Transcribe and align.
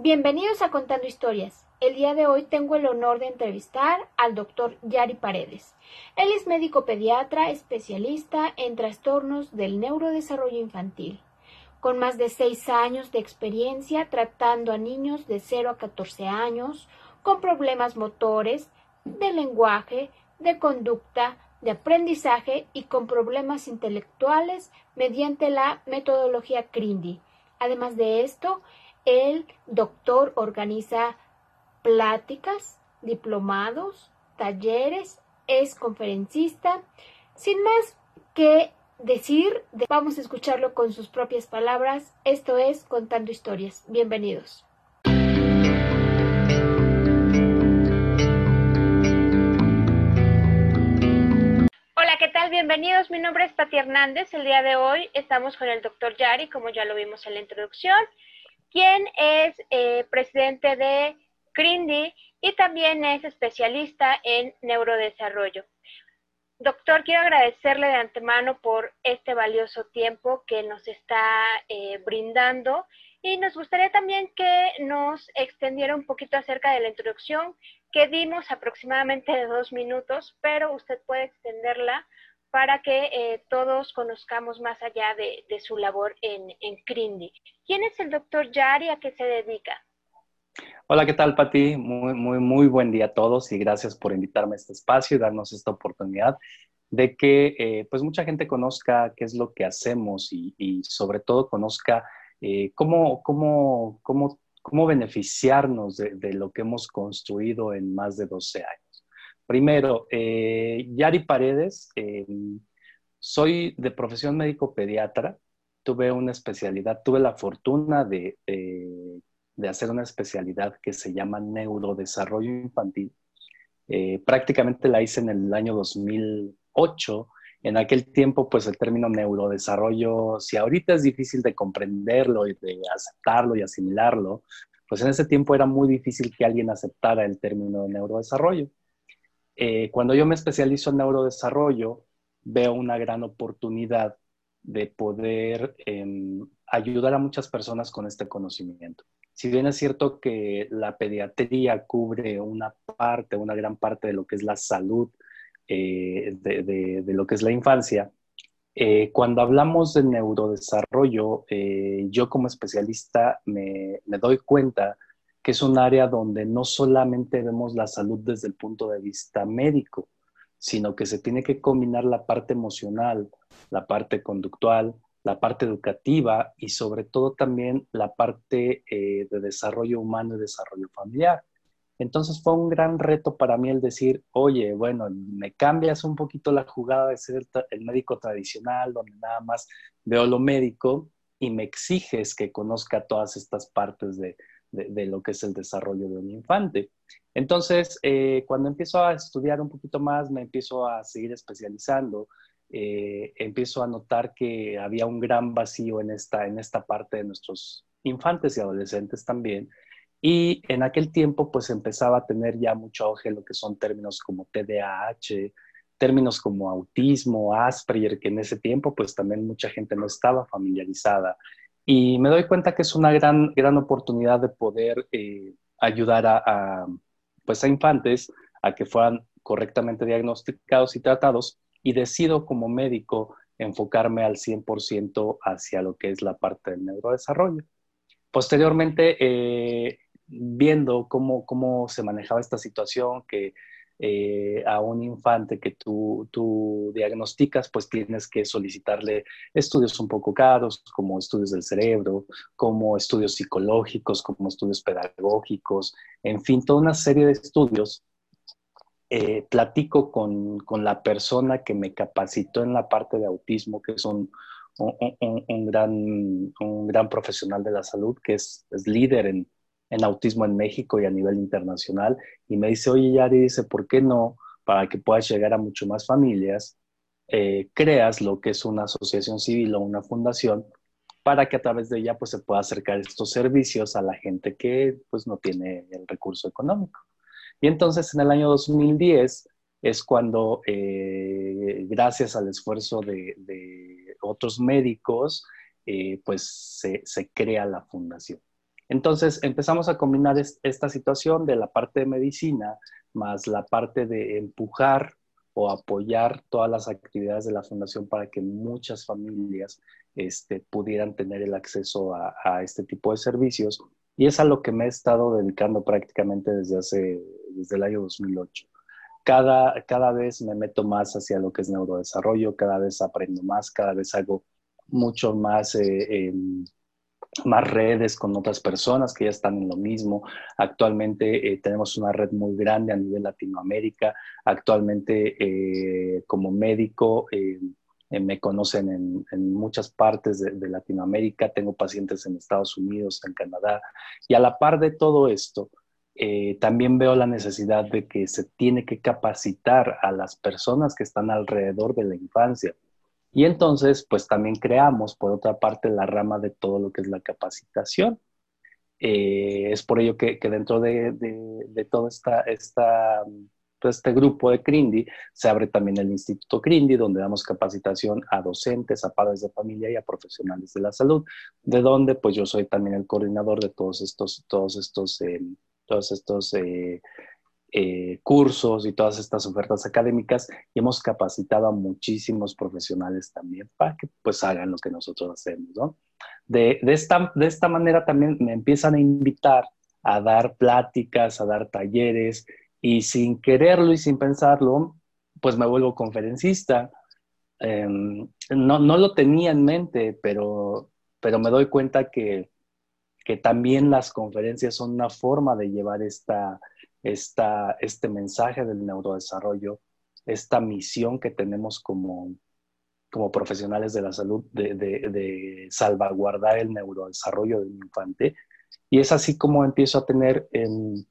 Bienvenidos 0.00 0.62
a 0.62 0.70
Contando 0.70 1.08
Historias. 1.08 1.66
El 1.80 1.96
día 1.96 2.14
de 2.14 2.28
hoy 2.28 2.44
tengo 2.44 2.76
el 2.76 2.86
honor 2.86 3.18
de 3.18 3.26
entrevistar 3.26 4.08
al 4.16 4.36
doctor 4.36 4.76
Yari 4.82 5.14
Paredes. 5.14 5.74
Él 6.14 6.28
es 6.36 6.46
médico 6.46 6.84
pediatra 6.84 7.50
especialista 7.50 8.52
en 8.56 8.76
trastornos 8.76 9.56
del 9.56 9.80
neurodesarrollo 9.80 10.56
infantil, 10.56 11.18
con 11.80 11.98
más 11.98 12.16
de 12.16 12.28
seis 12.28 12.68
años 12.68 13.10
de 13.10 13.18
experiencia 13.18 14.08
tratando 14.08 14.70
a 14.70 14.78
niños 14.78 15.26
de 15.26 15.40
0 15.40 15.70
a 15.70 15.78
14 15.78 16.28
años 16.28 16.88
con 17.24 17.40
problemas 17.40 17.96
motores, 17.96 18.70
de 19.04 19.32
lenguaje, 19.32 20.10
de 20.38 20.60
conducta, 20.60 21.38
de 21.60 21.72
aprendizaje 21.72 22.68
y 22.72 22.84
con 22.84 23.08
problemas 23.08 23.66
intelectuales 23.66 24.70
mediante 24.94 25.50
la 25.50 25.82
metodología 25.86 26.68
CRINDI. 26.68 27.20
Además 27.58 27.96
de 27.96 28.22
esto, 28.22 28.60
el 29.04 29.46
doctor 29.66 30.32
organiza 30.36 31.16
pláticas, 31.82 32.78
diplomados, 33.02 34.10
talleres, 34.36 35.20
es 35.46 35.74
conferencista. 35.74 36.82
Sin 37.34 37.62
más 37.62 37.96
que 38.34 38.72
decir, 38.98 39.64
vamos 39.88 40.18
a 40.18 40.20
escucharlo 40.20 40.74
con 40.74 40.92
sus 40.92 41.08
propias 41.08 41.46
palabras. 41.46 42.14
Esto 42.24 42.58
es 42.58 42.84
Contando 42.84 43.30
Historias. 43.30 43.84
Bienvenidos. 43.88 44.64
Hola, 51.96 52.16
¿qué 52.18 52.28
tal? 52.28 52.50
Bienvenidos. 52.50 53.10
Mi 53.10 53.18
nombre 53.18 53.44
es 53.44 53.52
Pati 53.52 53.76
Hernández. 53.76 54.32
El 54.34 54.44
día 54.44 54.62
de 54.62 54.76
hoy 54.76 55.10
estamos 55.14 55.56
con 55.56 55.68
el 55.68 55.82
doctor 55.82 56.16
Yari, 56.16 56.48
como 56.48 56.68
ya 56.68 56.84
lo 56.84 56.94
vimos 56.94 57.26
en 57.26 57.34
la 57.34 57.40
introducción, 57.40 57.98
quien 58.70 59.06
es 59.16 59.56
eh, 59.70 60.04
presidente 60.10 60.76
de 60.76 61.16
CRINDI 61.52 62.14
y 62.40 62.52
también 62.54 63.04
es 63.04 63.24
especialista 63.24 64.20
en 64.22 64.54
neurodesarrollo. 64.62 65.64
Doctor, 66.60 67.04
quiero 67.04 67.22
agradecerle 67.22 67.86
de 67.86 67.94
antemano 67.94 68.60
por 68.60 68.92
este 69.04 69.32
valioso 69.34 69.84
tiempo 69.86 70.42
que 70.46 70.64
nos 70.64 70.88
está 70.88 71.46
eh, 71.68 71.98
brindando 72.04 72.84
y 73.22 73.36
nos 73.36 73.54
gustaría 73.54 73.90
también 73.90 74.32
que 74.34 74.72
nos 74.80 75.30
extendiera 75.34 75.94
un 75.94 76.04
poquito 76.04 76.36
acerca 76.36 76.72
de 76.72 76.80
la 76.80 76.88
introducción 76.88 77.56
que 77.92 78.08
dimos 78.08 78.50
aproximadamente 78.50 79.32
de 79.32 79.46
dos 79.46 79.72
minutos, 79.72 80.36
pero 80.40 80.72
usted 80.72 81.00
puede 81.06 81.24
extenderla 81.24 82.06
para 82.50 82.82
que 82.82 83.10
eh, 83.12 83.44
todos 83.48 83.92
conozcamos 83.92 84.60
más 84.60 84.82
allá 84.82 85.14
de, 85.16 85.60
su 85.60 85.76
labor 85.76 86.16
en, 86.22 86.50
en 86.60 86.76
CRINDI. 86.84 87.32
¿Quién 87.66 87.82
es 87.82 87.98
el 88.00 88.10
doctor 88.10 88.50
Yari? 88.50 88.88
¿A 88.88 88.98
qué 89.00 89.12
se 89.12 89.24
dedica? 89.24 89.82
Hola, 90.86 91.04
¿qué 91.04 91.14
tal, 91.14 91.34
Pati? 91.34 91.76
Muy, 91.76 92.14
muy, 92.14 92.38
muy 92.38 92.66
buen 92.66 92.90
día 92.90 93.06
a 93.06 93.14
todos 93.14 93.52
y 93.52 93.58
gracias 93.58 93.94
por 93.96 94.12
invitarme 94.12 94.54
a 94.54 94.56
este 94.56 94.72
espacio 94.72 95.16
y 95.16 95.20
darnos 95.20 95.52
esta 95.52 95.70
oportunidad 95.70 96.36
de 96.90 97.16
que 97.16 97.54
eh, 97.58 97.86
pues 97.90 98.02
mucha 98.02 98.24
gente 98.24 98.46
conozca 98.46 99.12
qué 99.16 99.24
es 99.24 99.34
lo 99.34 99.52
que 99.52 99.64
hacemos 99.64 100.32
y, 100.32 100.82
sobre 100.84 101.20
todo 101.20 101.48
conozca 101.48 102.04
eh, 102.40 102.72
cómo, 102.74 103.22
cómo, 103.22 104.00
cómo, 104.02 104.38
cómo, 104.62 104.86
beneficiarnos 104.86 105.96
de, 105.96 106.32
lo 106.32 106.50
que 106.50 106.62
hemos 106.62 106.88
construido 106.88 107.74
en 107.74 107.94
más 107.94 108.16
de 108.16 108.26
12 108.26 108.58
años. 108.60 108.87
Primero, 109.48 110.06
eh, 110.10 110.86
Yari 110.94 111.24
Paredes, 111.24 111.88
soy 113.18 113.74
de 113.76 113.90
profesión 113.90 114.36
médico 114.36 114.74
pediatra, 114.74 115.36
tuve 115.82 116.12
una 116.12 116.30
especialidad, 116.30 117.00
tuve 117.02 117.18
la 117.18 117.34
fortuna 117.34 118.04
de 118.04 118.36
de 119.58 119.68
hacer 119.68 119.90
una 119.90 120.04
especialidad 120.04 120.76
que 120.80 120.92
se 120.92 121.12
llama 121.12 121.40
neurodesarrollo 121.40 122.48
infantil. 122.48 123.12
Eh, 123.88 124.22
prácticamente 124.24 124.88
la 124.88 125.02
hice 125.02 125.20
en 125.20 125.30
el 125.30 125.52
año 125.52 125.74
2008. 125.74 127.28
En 127.64 127.76
aquel 127.76 128.12
tiempo, 128.12 128.48
pues 128.48 128.68
el 128.68 128.78
término 128.78 129.08
neurodesarrollo, 129.08 130.38
si 130.38 130.56
ahorita 130.56 130.94
es 130.94 131.02
difícil 131.02 131.42
de 131.42 131.56
comprenderlo 131.56 132.46
y 132.46 132.54
de 132.54 132.80
aceptarlo 132.94 133.56
y 133.56 133.62
asimilarlo, 133.62 134.44
pues 134.88 135.02
en 135.02 135.08
ese 135.08 135.24
tiempo 135.24 135.56
era 135.56 135.66
muy 135.66 135.88
difícil 135.88 136.32
que 136.36 136.44
alguien 136.44 136.70
aceptara 136.70 137.24
el 137.24 137.40
término 137.40 137.88
neurodesarrollo. 137.88 138.68
Eh, 139.60 139.90
cuando 139.90 140.14
yo 140.14 140.24
me 140.24 140.36
especializo 140.36 140.90
en 140.90 140.98
neurodesarrollo, 140.98 142.04
veo 142.44 142.72
una 142.72 142.96
gran 142.96 143.24
oportunidad 143.24 144.16
de 144.62 144.86
poder 144.86 145.74
em, 145.84 146.46
ayudar 146.68 147.14
a 147.14 147.18
muchas 147.18 147.48
personas 147.48 147.90
con 147.90 148.06
este 148.06 148.28
conocimiento. 148.28 149.04
Si 149.32 149.50
bien 149.50 149.66
es 149.66 149.76
cierto 149.76 150.20
que 150.20 150.68
la 150.70 150.96
pediatría 150.96 151.86
cubre 151.86 152.40
una 152.40 152.72
parte, 152.96 153.34
una 153.34 153.56
gran 153.56 153.76
parte 153.76 154.06
de 154.06 154.12
lo 154.12 154.26
que 154.26 154.36
es 154.36 154.44
la 154.44 154.54
salud 154.54 155.10
eh, 155.66 156.36
de, 156.40 157.02
lo 157.06 157.26
que 157.26 157.34
es 157.34 157.42
la 157.42 157.50
infancia, 157.50 158.12
eh, 158.76 159.10
cuando 159.12 159.42
hablamos 159.42 159.94
de 159.94 160.04
neurodesarrollo, 160.04 161.46
eh, 161.50 162.06
yo 162.10 162.28
como 162.30 162.46
especialista 162.46 163.40
me, 163.44 164.00
me, 164.06 164.18
doy 164.18 164.38
cuenta 164.38 164.96
es 165.50 165.62
un 165.62 165.78
área 165.78 166.06
donde 166.06 166.44
no 166.44 166.64
solamente 166.64 167.42
vemos 167.42 167.74
la 167.74 167.86
salud 167.86 168.18
desde 168.22 168.48
el 168.48 168.54
punto 168.54 168.88
de 168.88 169.00
vista 169.00 169.44
médico, 169.44 170.08
sino 170.58 170.94
que 170.94 171.06
se 171.06 171.20
tiene 171.20 171.42
que 171.42 171.60
combinar 171.60 172.04
la 172.04 172.26
parte 172.26 172.52
emocional, 172.52 173.30
la 173.70 173.86
parte 173.86 174.22
conductual, 174.22 174.94
la 175.22 175.40
parte 175.40 175.64
educativa 175.64 176.52
y 176.56 176.68
sobre 176.68 177.04
todo 177.04 177.32
también 177.32 177.86
la 177.92 178.14
parte 178.14 178.84
eh, 178.90 179.26
de 179.30 179.40
desarrollo 179.40 180.00
humano 180.00 180.36
y 180.36 180.40
desarrollo 180.40 180.88
familiar. 180.94 181.42
Entonces 181.98 182.42
fue 182.42 182.54
un 182.54 182.68
gran 182.68 182.98
reto 182.98 183.36
para 183.36 183.56
mí 183.56 183.70
el 183.70 183.80
decir, 183.80 184.22
oye, 184.32 184.72
bueno, 184.72 185.08
me 185.10 185.52
cambias 185.52 186.04
un 186.04 186.14
poquito 186.14 186.52
la 186.52 186.64
jugada 186.64 187.08
de 187.08 187.16
ser 187.16 187.46
el 187.70 187.80
médico 187.80 188.18
tradicional, 188.18 188.92
donde 188.92 189.14
nada 189.16 189.40
más 189.40 189.66
veo 190.04 190.26
lo 190.26 190.38
médico, 190.38 191.10
y 191.40 191.50
me 191.50 191.62
exiges 191.62 192.34
que 192.34 192.50
conozca 192.50 193.06
todas 193.06 193.36
estas 193.36 193.70
partes 193.70 194.18
de, 194.18 194.36
lo 194.72 195.22
que 195.22 195.30
es 195.30 195.42
el 195.42 195.52
desarrollo 195.52 196.08
de 196.08 196.16
un 196.16 196.30
infante. 196.30 196.90
Entonces, 197.34 197.98
eh, 198.02 198.44
cuando 198.46 198.68
empiezo 198.68 199.04
a 199.04 199.14
estudiar 199.14 199.60
un 199.60 199.68
poquito 199.68 200.00
más, 200.00 200.30
me 200.30 200.42
empiezo 200.42 200.86
a 200.86 201.04
seguir 201.04 201.32
especializando 201.32 202.28
eh, 202.70 203.32
empiezo 203.36 203.82
a 203.82 203.86
notar 203.86 204.34
que 204.34 204.78
había 204.78 205.06
un 205.06 205.20
gran 205.20 205.54
vacío 205.54 206.02
en 206.02 206.10
esta, 206.10 206.46
en 206.46 206.58
esta 206.58 206.84
parte 206.84 207.18
de 207.18 207.24
nuestros 207.24 207.86
infantes 208.02 208.56
y 208.56 208.60
adolescentes 208.60 209.24
también. 209.24 209.70
Y 210.20 210.62
en 210.68 210.82
aquel 210.82 211.10
tiempo 211.10 211.50
pues 211.50 211.70
empezaba 211.70 212.18
a 212.18 212.26
tener 212.26 212.58
ya 212.58 212.74
mucho 212.74 213.06
auge 213.06 213.30
lo 213.30 213.44
que 213.44 213.54
son 213.54 213.78
términos 213.78 214.20
como 214.20 214.46
TDAH, 214.52 215.52
términos 215.96 216.40
como 216.40 216.68
autismo, 216.68 217.54
Asperger, 217.54 218.18
que 218.18 218.28
en 218.28 218.40
ese 218.40 218.58
tiempo 218.58 218.94
pues 218.94 219.14
también 219.14 219.46
mucha 219.46 219.70
gente 219.70 219.96
no 219.96 220.06
estaba 220.06 220.44
familiarizada. 220.46 221.38
Y 221.90 222.18
me 222.18 222.28
doy 222.28 222.46
cuenta 222.46 222.74
que 222.74 222.82
es 222.82 222.94
una 222.94 223.10
gran, 223.12 223.54
gran 223.56 223.78
oportunidad 223.78 224.40
de 224.40 224.50
poder 224.50 225.08
eh, 225.10 225.54
ayudar 225.78 226.26
a, 226.26 226.36
a, 226.44 226.86
pues 227.46 227.64
a 227.64 227.68
infantes 227.68 228.30
a 228.60 228.74
que 228.74 228.84
fueran 228.84 229.26
correctamente 229.42 230.04
diagnosticados 230.04 230.96
y 230.96 231.00
tratados 231.00 231.58
y 231.82 231.94
decido 231.94 232.44
como 232.44 232.68
médico 232.68 233.36
enfocarme 233.56 234.22
al 234.22 234.36
100% 234.36 235.38
hacia 235.40 235.80
lo 235.80 235.96
que 235.96 236.10
es 236.10 236.20
la 236.20 236.36
parte 236.36 236.72
del 236.72 236.84
neurodesarrollo. 236.84 237.64
Posteriormente, 238.30 239.16
eh, 239.18 239.98
viendo 240.26 241.08
cómo, 241.08 241.46
cómo 241.46 241.88
se 241.88 242.02
manejaba 242.02 242.42
esta 242.42 242.58
situación, 242.58 243.22
que 243.26 243.54
eh, 244.00 244.62
a 244.64 244.80
un 244.80 245.02
infante 245.02 245.58
que 245.58 245.72
tú, 245.72 246.28
tú, 246.30 246.92
diagnosticas, 246.94 247.68
pues 247.68 247.88
tienes 247.88 248.28
que 248.28 248.44
solicitarle 248.44 249.24
estudios 249.52 249.98
un 249.98 250.06
poco 250.06 250.32
caros, 250.32 250.84
como 250.94 251.18
estudios 251.18 251.50
del 251.50 251.64
cerebro, 251.64 252.26
como 252.54 252.96
estudios 252.96 253.34
psicológicos, 253.34 254.22
como 254.22 254.48
estudios 254.48 254.82
pedagógicos, 254.82 255.94
en 256.22 256.40
fin, 256.42 256.64
toda 256.64 256.80
una 256.80 256.94
serie 256.94 257.26
de 257.26 257.32
estudios. 257.32 258.04
Eh, 259.10 259.46
platico 259.48 260.12
con, 260.12 260.58
con, 260.58 260.84
la 260.84 261.02
persona 261.02 261.64
que 261.64 261.72
me 261.72 261.94
capacitó 261.94 262.62
en 262.62 262.74
la 262.74 262.90
parte 262.90 263.18
de 263.18 263.24
autismo, 263.24 263.80
que 263.80 263.92
es 263.92 264.04
un, 264.04 264.30
un, 264.78 265.44
un, 265.48 265.66
gran, 265.66 266.52
un 266.60 266.86
gran, 266.86 267.08
profesional 267.08 267.64
de 267.64 267.70
la 267.70 267.82
salud, 267.82 268.18
que 268.22 268.34
es 268.34 268.66
líder 268.84 269.26
en, 269.26 269.48
en, 269.90 270.04
autismo 270.04 270.44
en 270.44 270.56
México 270.56 271.00
y 271.00 271.06
a 271.06 271.10
nivel 271.10 271.36
internacional, 271.38 272.16
y 272.48 272.56
me 272.56 272.68
dice, 272.68 272.90
oye, 272.90 273.12
Yari, 273.12 273.40
dice, 273.40 273.64
¿por 273.64 273.86
qué 273.86 274.00
no, 274.00 274.36
para 274.64 274.88
que 274.88 274.98
puedas 274.98 275.28
llegar 275.28 275.54
a 275.54 275.58
mucho 275.58 275.86
más 275.86 276.06
familias, 276.06 276.78
eh, 277.28 277.68
creas 277.74 278.20
lo 278.20 278.40
que 278.40 278.50
es 278.50 278.64
una 278.64 278.84
asociación 278.84 279.38
civil 279.38 279.74
o 279.74 279.80
una 279.80 280.02
fundación 280.02 280.66
para 281.22 281.48
que 281.48 281.56
a 281.56 281.62
través 281.62 281.90
de 281.90 281.98
ella 281.98 282.16
pues 282.16 282.30
se 282.30 282.38
pueda 282.38 282.60
acercar 282.60 283.00
estos 283.00 283.30
servicios 283.32 283.96
a 283.96 284.02
la 284.02 284.14
gente 284.14 284.56
que 284.56 284.98
pues 285.10 285.26
no 285.26 285.36
tiene 285.36 285.86
el 285.90 286.06
recurso 286.08 286.48
económico. 286.48 287.00
Y 287.60 287.66
entonces 287.66 288.14
en 288.14 288.20
el 288.22 288.30
año 288.30 288.48
2010 288.48 289.48
es 289.82 290.02
cuando, 290.04 290.62
eh, 290.66 291.84
gracias 291.88 292.34
al 292.36 292.48
esfuerzo 292.48 293.00
de, 293.00 294.16
otros 294.20 294.58
médicos, 294.58 295.44
eh, 295.86 296.20
pues 296.24 296.80
se, 297.04 297.30
crea 297.32 297.64
la 297.66 297.82
fundación. 297.82 298.40
Entonces 298.88 299.40
empezamos 299.42 299.88
a 299.88 299.98
combinar 299.98 300.36
esta 300.62 300.88
situación 300.88 301.44
de 301.46 301.56
la 301.56 301.66
parte 301.66 302.00
de 302.00 302.06
medicina 302.06 302.78
más 303.14 303.46
la 303.46 303.64
parte 303.64 304.06
de 304.06 304.38
empujar 304.38 305.12
o 305.54 305.70
apoyar 305.70 306.42
todas 306.48 306.70
las 306.70 306.88
actividades 306.88 307.44
de 307.44 307.52
la 307.52 307.62
fundación 307.62 308.06
para 308.06 308.28
que 308.28 308.40
muchas 308.40 309.04
familias 309.04 309.80
este, 310.14 310.60
pudieran 310.70 311.14
tener 311.14 311.42
el 311.42 311.54
acceso 311.54 312.14
a, 312.14 312.62
este 312.62 312.84
tipo 312.84 313.10
de 313.10 313.16
servicios. 313.16 313.80
Y 314.16 314.26
es 314.26 314.38
a 314.38 314.44
lo 314.44 314.62
que 314.62 314.72
me 314.72 314.84
he 314.84 314.88
estado 314.88 315.36
dedicando 315.36 315.82
prácticamente 315.82 316.52
desde 316.52 316.78
hace, 316.78 317.20
desde 317.50 317.76
el 317.76 317.82
año 317.82 318.02
2008. 318.02 318.66
Cada, 319.24 319.84
cada 319.86 320.12
vez 320.12 320.40
me 320.42 320.54
meto 320.54 320.84
más 320.84 321.14
hacia 321.14 321.38
lo 321.38 321.52
que 321.52 321.62
es 321.62 321.68
neurodesarrollo, 321.68 322.54
cada 322.54 322.78
vez 322.78 323.02
aprendo 323.02 323.42
más, 323.42 323.70
cada 323.70 323.94
vez 323.94 324.14
hago 324.14 324.44
mucho 324.86 325.34
más 325.34 325.74
eh, 325.74 326.32
más 327.46 327.68
redes 327.68 328.16
con 328.16 328.36
otras 328.36 328.60
personas 328.60 329.14
que 329.14 329.24
ya 329.24 329.30
están 329.30 329.56
en 329.58 329.68
lo 329.68 329.76
mismo. 329.76 330.22
Actualmente 330.56 331.52
eh, 331.52 331.58
tenemos 331.58 331.96
una 331.96 332.12
red 332.12 332.32
muy 332.32 332.56
grande 332.56 332.92
a 332.92 332.96
nivel 332.96 333.22
Latinoamérica. 333.22 334.14
Actualmente 334.44 335.36
eh, 335.38 336.24
como 336.26 336.50
médico 336.50 337.26
eh, 337.30 337.58
me 338.10 338.40
conocen 338.40 339.24
en, 339.30 339.52
muchas 339.52 339.90
partes 339.90 340.40
de, 340.40 340.68
Latinoamérica. 340.68 341.50
Tengo 341.50 341.74
pacientes 341.74 342.24
en 342.26 342.36
Estados 342.36 342.76
Unidos, 342.76 343.20
en 343.26 343.34
Canadá. 343.34 343.82
Y 344.26 344.34
a 344.34 344.40
la 344.40 344.58
par 344.58 344.80
de 344.80 344.90
todo 344.90 345.28
esto, 345.28 345.70
también 346.58 346.98
veo 346.98 347.14
la 347.14 347.26
necesidad 347.26 347.84
de 347.84 348.08
que 348.08 348.26
se 348.26 348.44
tiene 348.44 348.84
que 348.84 349.00
capacitar 349.00 349.98
a 350.02 350.10
las 350.10 350.34
personas 350.34 350.96
que 350.96 351.04
están 351.04 351.30
alrededor 351.30 351.94
de 351.94 352.04
la 352.04 352.16
infancia 352.16 352.74
y 353.32 353.44
entonces, 353.44 354.06
pues 354.08 354.26
también 354.26 354.56
creamos, 354.56 355.16
por 355.16 355.32
otra 355.32 355.58
parte, 355.58 355.90
la 355.90 356.06
rama 356.06 356.38
de 356.38 356.50
todo 356.50 356.78
lo 356.78 356.90
que 356.92 357.02
es 357.02 357.08
la 357.08 357.20
capacitación. 357.20 358.18
Eh, 359.00 359.70
es 359.70 359.82
por 359.84 360.00
ello 360.00 360.16
que, 360.16 360.38
dentro 360.42 360.80
de, 360.80 361.86
todo 361.90 362.08
esta, 362.08 362.40
este 363.82 364.12
grupo 364.12 364.50
de 364.50 364.62
CRINDI 364.62 365.06
se 365.32 365.48
abre 365.48 365.68
también 365.68 365.98
el 365.98 366.10
Instituto 366.10 366.60
CRINDI, 366.60 366.96
donde 366.96 367.20
damos 367.20 367.44
capacitación 367.44 368.22
a 368.30 368.42
docentes, 368.42 369.04
a 369.04 369.10
padres 369.10 369.42
de 369.42 369.50
familia 369.50 369.90
y 369.90 369.96
a 369.96 370.02
profesionales 370.02 370.72
de 370.72 370.80
la 370.80 370.92
salud, 370.92 371.24
de 371.62 371.80
donde 371.80 372.14
pues 372.16 372.34
yo 372.34 372.46
soy 372.46 372.64
también 372.66 372.96
el 372.96 373.06
coordinador 373.06 373.60
de 373.60 373.68
todos 373.68 374.00
estos, 374.02 374.44
todos 374.48 374.76
estos, 374.76 375.20
eh, 375.20 375.40
todos 375.86 376.10
estos 376.12 376.54
eh, 376.54 377.00
eh, 377.70 378.20
cursos 378.22 378.86
y 378.86 378.92
todas 378.92 379.18
estas 379.18 379.44
ofertas 379.46 379.84
académicas 379.84 380.48
y 380.72 380.78
hemos 380.78 381.02
capacitado 381.02 381.66
a 381.66 381.72
muchísimos 381.72 382.54
profesionales 382.54 383.30
también 383.32 383.68
para 383.76 383.94
que 383.94 384.08
pues 384.22 384.42
hagan 384.42 384.70
lo 384.70 384.78
que 384.78 384.90
nosotros 384.90 385.32
hacemos, 385.32 385.68
¿no? 385.76 385.96
De, 386.46 386.80
de, 386.82 386.92
esta, 386.94 387.30
de 387.34 387.46
esta 387.46 387.68
manera 387.68 388.06
también 388.06 388.38
me 388.40 388.54
empiezan 388.54 388.94
a 388.94 389.00
invitar 389.00 389.64
a 390.02 390.20
dar 390.22 390.56
pláticas, 390.56 391.40
a 391.40 391.44
dar 391.44 391.68
talleres 391.68 392.46
y 392.80 393.02
sin 393.02 393.40
quererlo 393.40 393.92
y 393.92 393.98
sin 393.98 394.16
pensarlo, 394.16 394.96
pues 395.40 395.58
me 395.58 395.66
vuelvo 395.66 395.94
conferencista. 395.94 396.90
Em, 397.58 398.28
no, 398.48 398.78
no, 398.78 398.96
lo 398.96 399.12
tenía 399.12 399.50
en 399.50 399.64
mente, 399.64 400.18
pero, 400.22 400.90
pero 401.20 401.38
me 401.38 401.50
doy 401.50 401.66
cuenta 401.66 402.10
que, 402.10 402.50
que 403.24 403.36
también 403.36 403.90
las 403.90 404.10
conferencias 404.10 404.74
son 404.76 404.92
una 404.92 405.10
forma 405.10 405.54
de 405.54 405.70
llevar 405.70 406.00
esta, 406.02 406.58
esta, 407.02 407.76
este 407.80 408.08
mensaje 408.08 408.64
del 408.64 408.84
neurodesarrollo, 408.84 409.80
esta 410.26 410.60
misión 410.60 411.18
que 411.18 411.30
tenemos 411.30 411.80
como, 411.80 412.34
como 413.10 413.32
profesionales 413.32 413.92
de 413.92 414.02
la 414.02 414.12
salud 414.12 414.44
de, 414.52 414.74
de, 414.74 415.68
salvaguardar 415.70 416.58
el 416.58 416.72
neurodesarrollo 416.72 417.60
del 417.60 417.74
infante. 417.74 418.34
Y 418.90 419.00
es 419.00 419.12
así 419.12 419.36
como 419.38 419.64
empiezo 419.64 419.98
a 419.98 420.06
tener 420.06 420.48
em, 420.52 421.04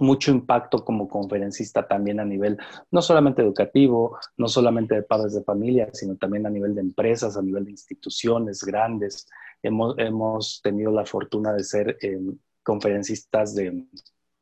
mucho 0.00 0.30
impacto 0.30 0.84
como 0.84 1.08
conferencista 1.08 1.86
también 1.86 2.20
a 2.20 2.24
nivel 2.24 2.58
no 2.90 3.02
solamente 3.02 3.42
educativo, 3.42 4.18
no 4.36 4.48
solamente 4.48 4.94
de 4.94 5.02
padres 5.02 5.34
de 5.34 5.44
familia, 5.44 5.88
sino 5.92 6.16
también 6.16 6.46
a 6.46 6.50
nivel 6.50 6.74
de 6.74 6.82
empresas, 6.82 7.36
a 7.36 7.42
nivel 7.42 7.64
de 7.64 7.72
instituciones 7.72 8.62
grandes. 8.62 9.26
Hemos, 9.62 9.98
hemos 9.98 10.60
tenido 10.62 10.92
la 10.92 11.04
fortuna 11.04 11.52
de 11.52 11.64
ser 11.64 11.98
em, 12.00 12.38
conferencistas 12.62 13.54
de 13.54 13.86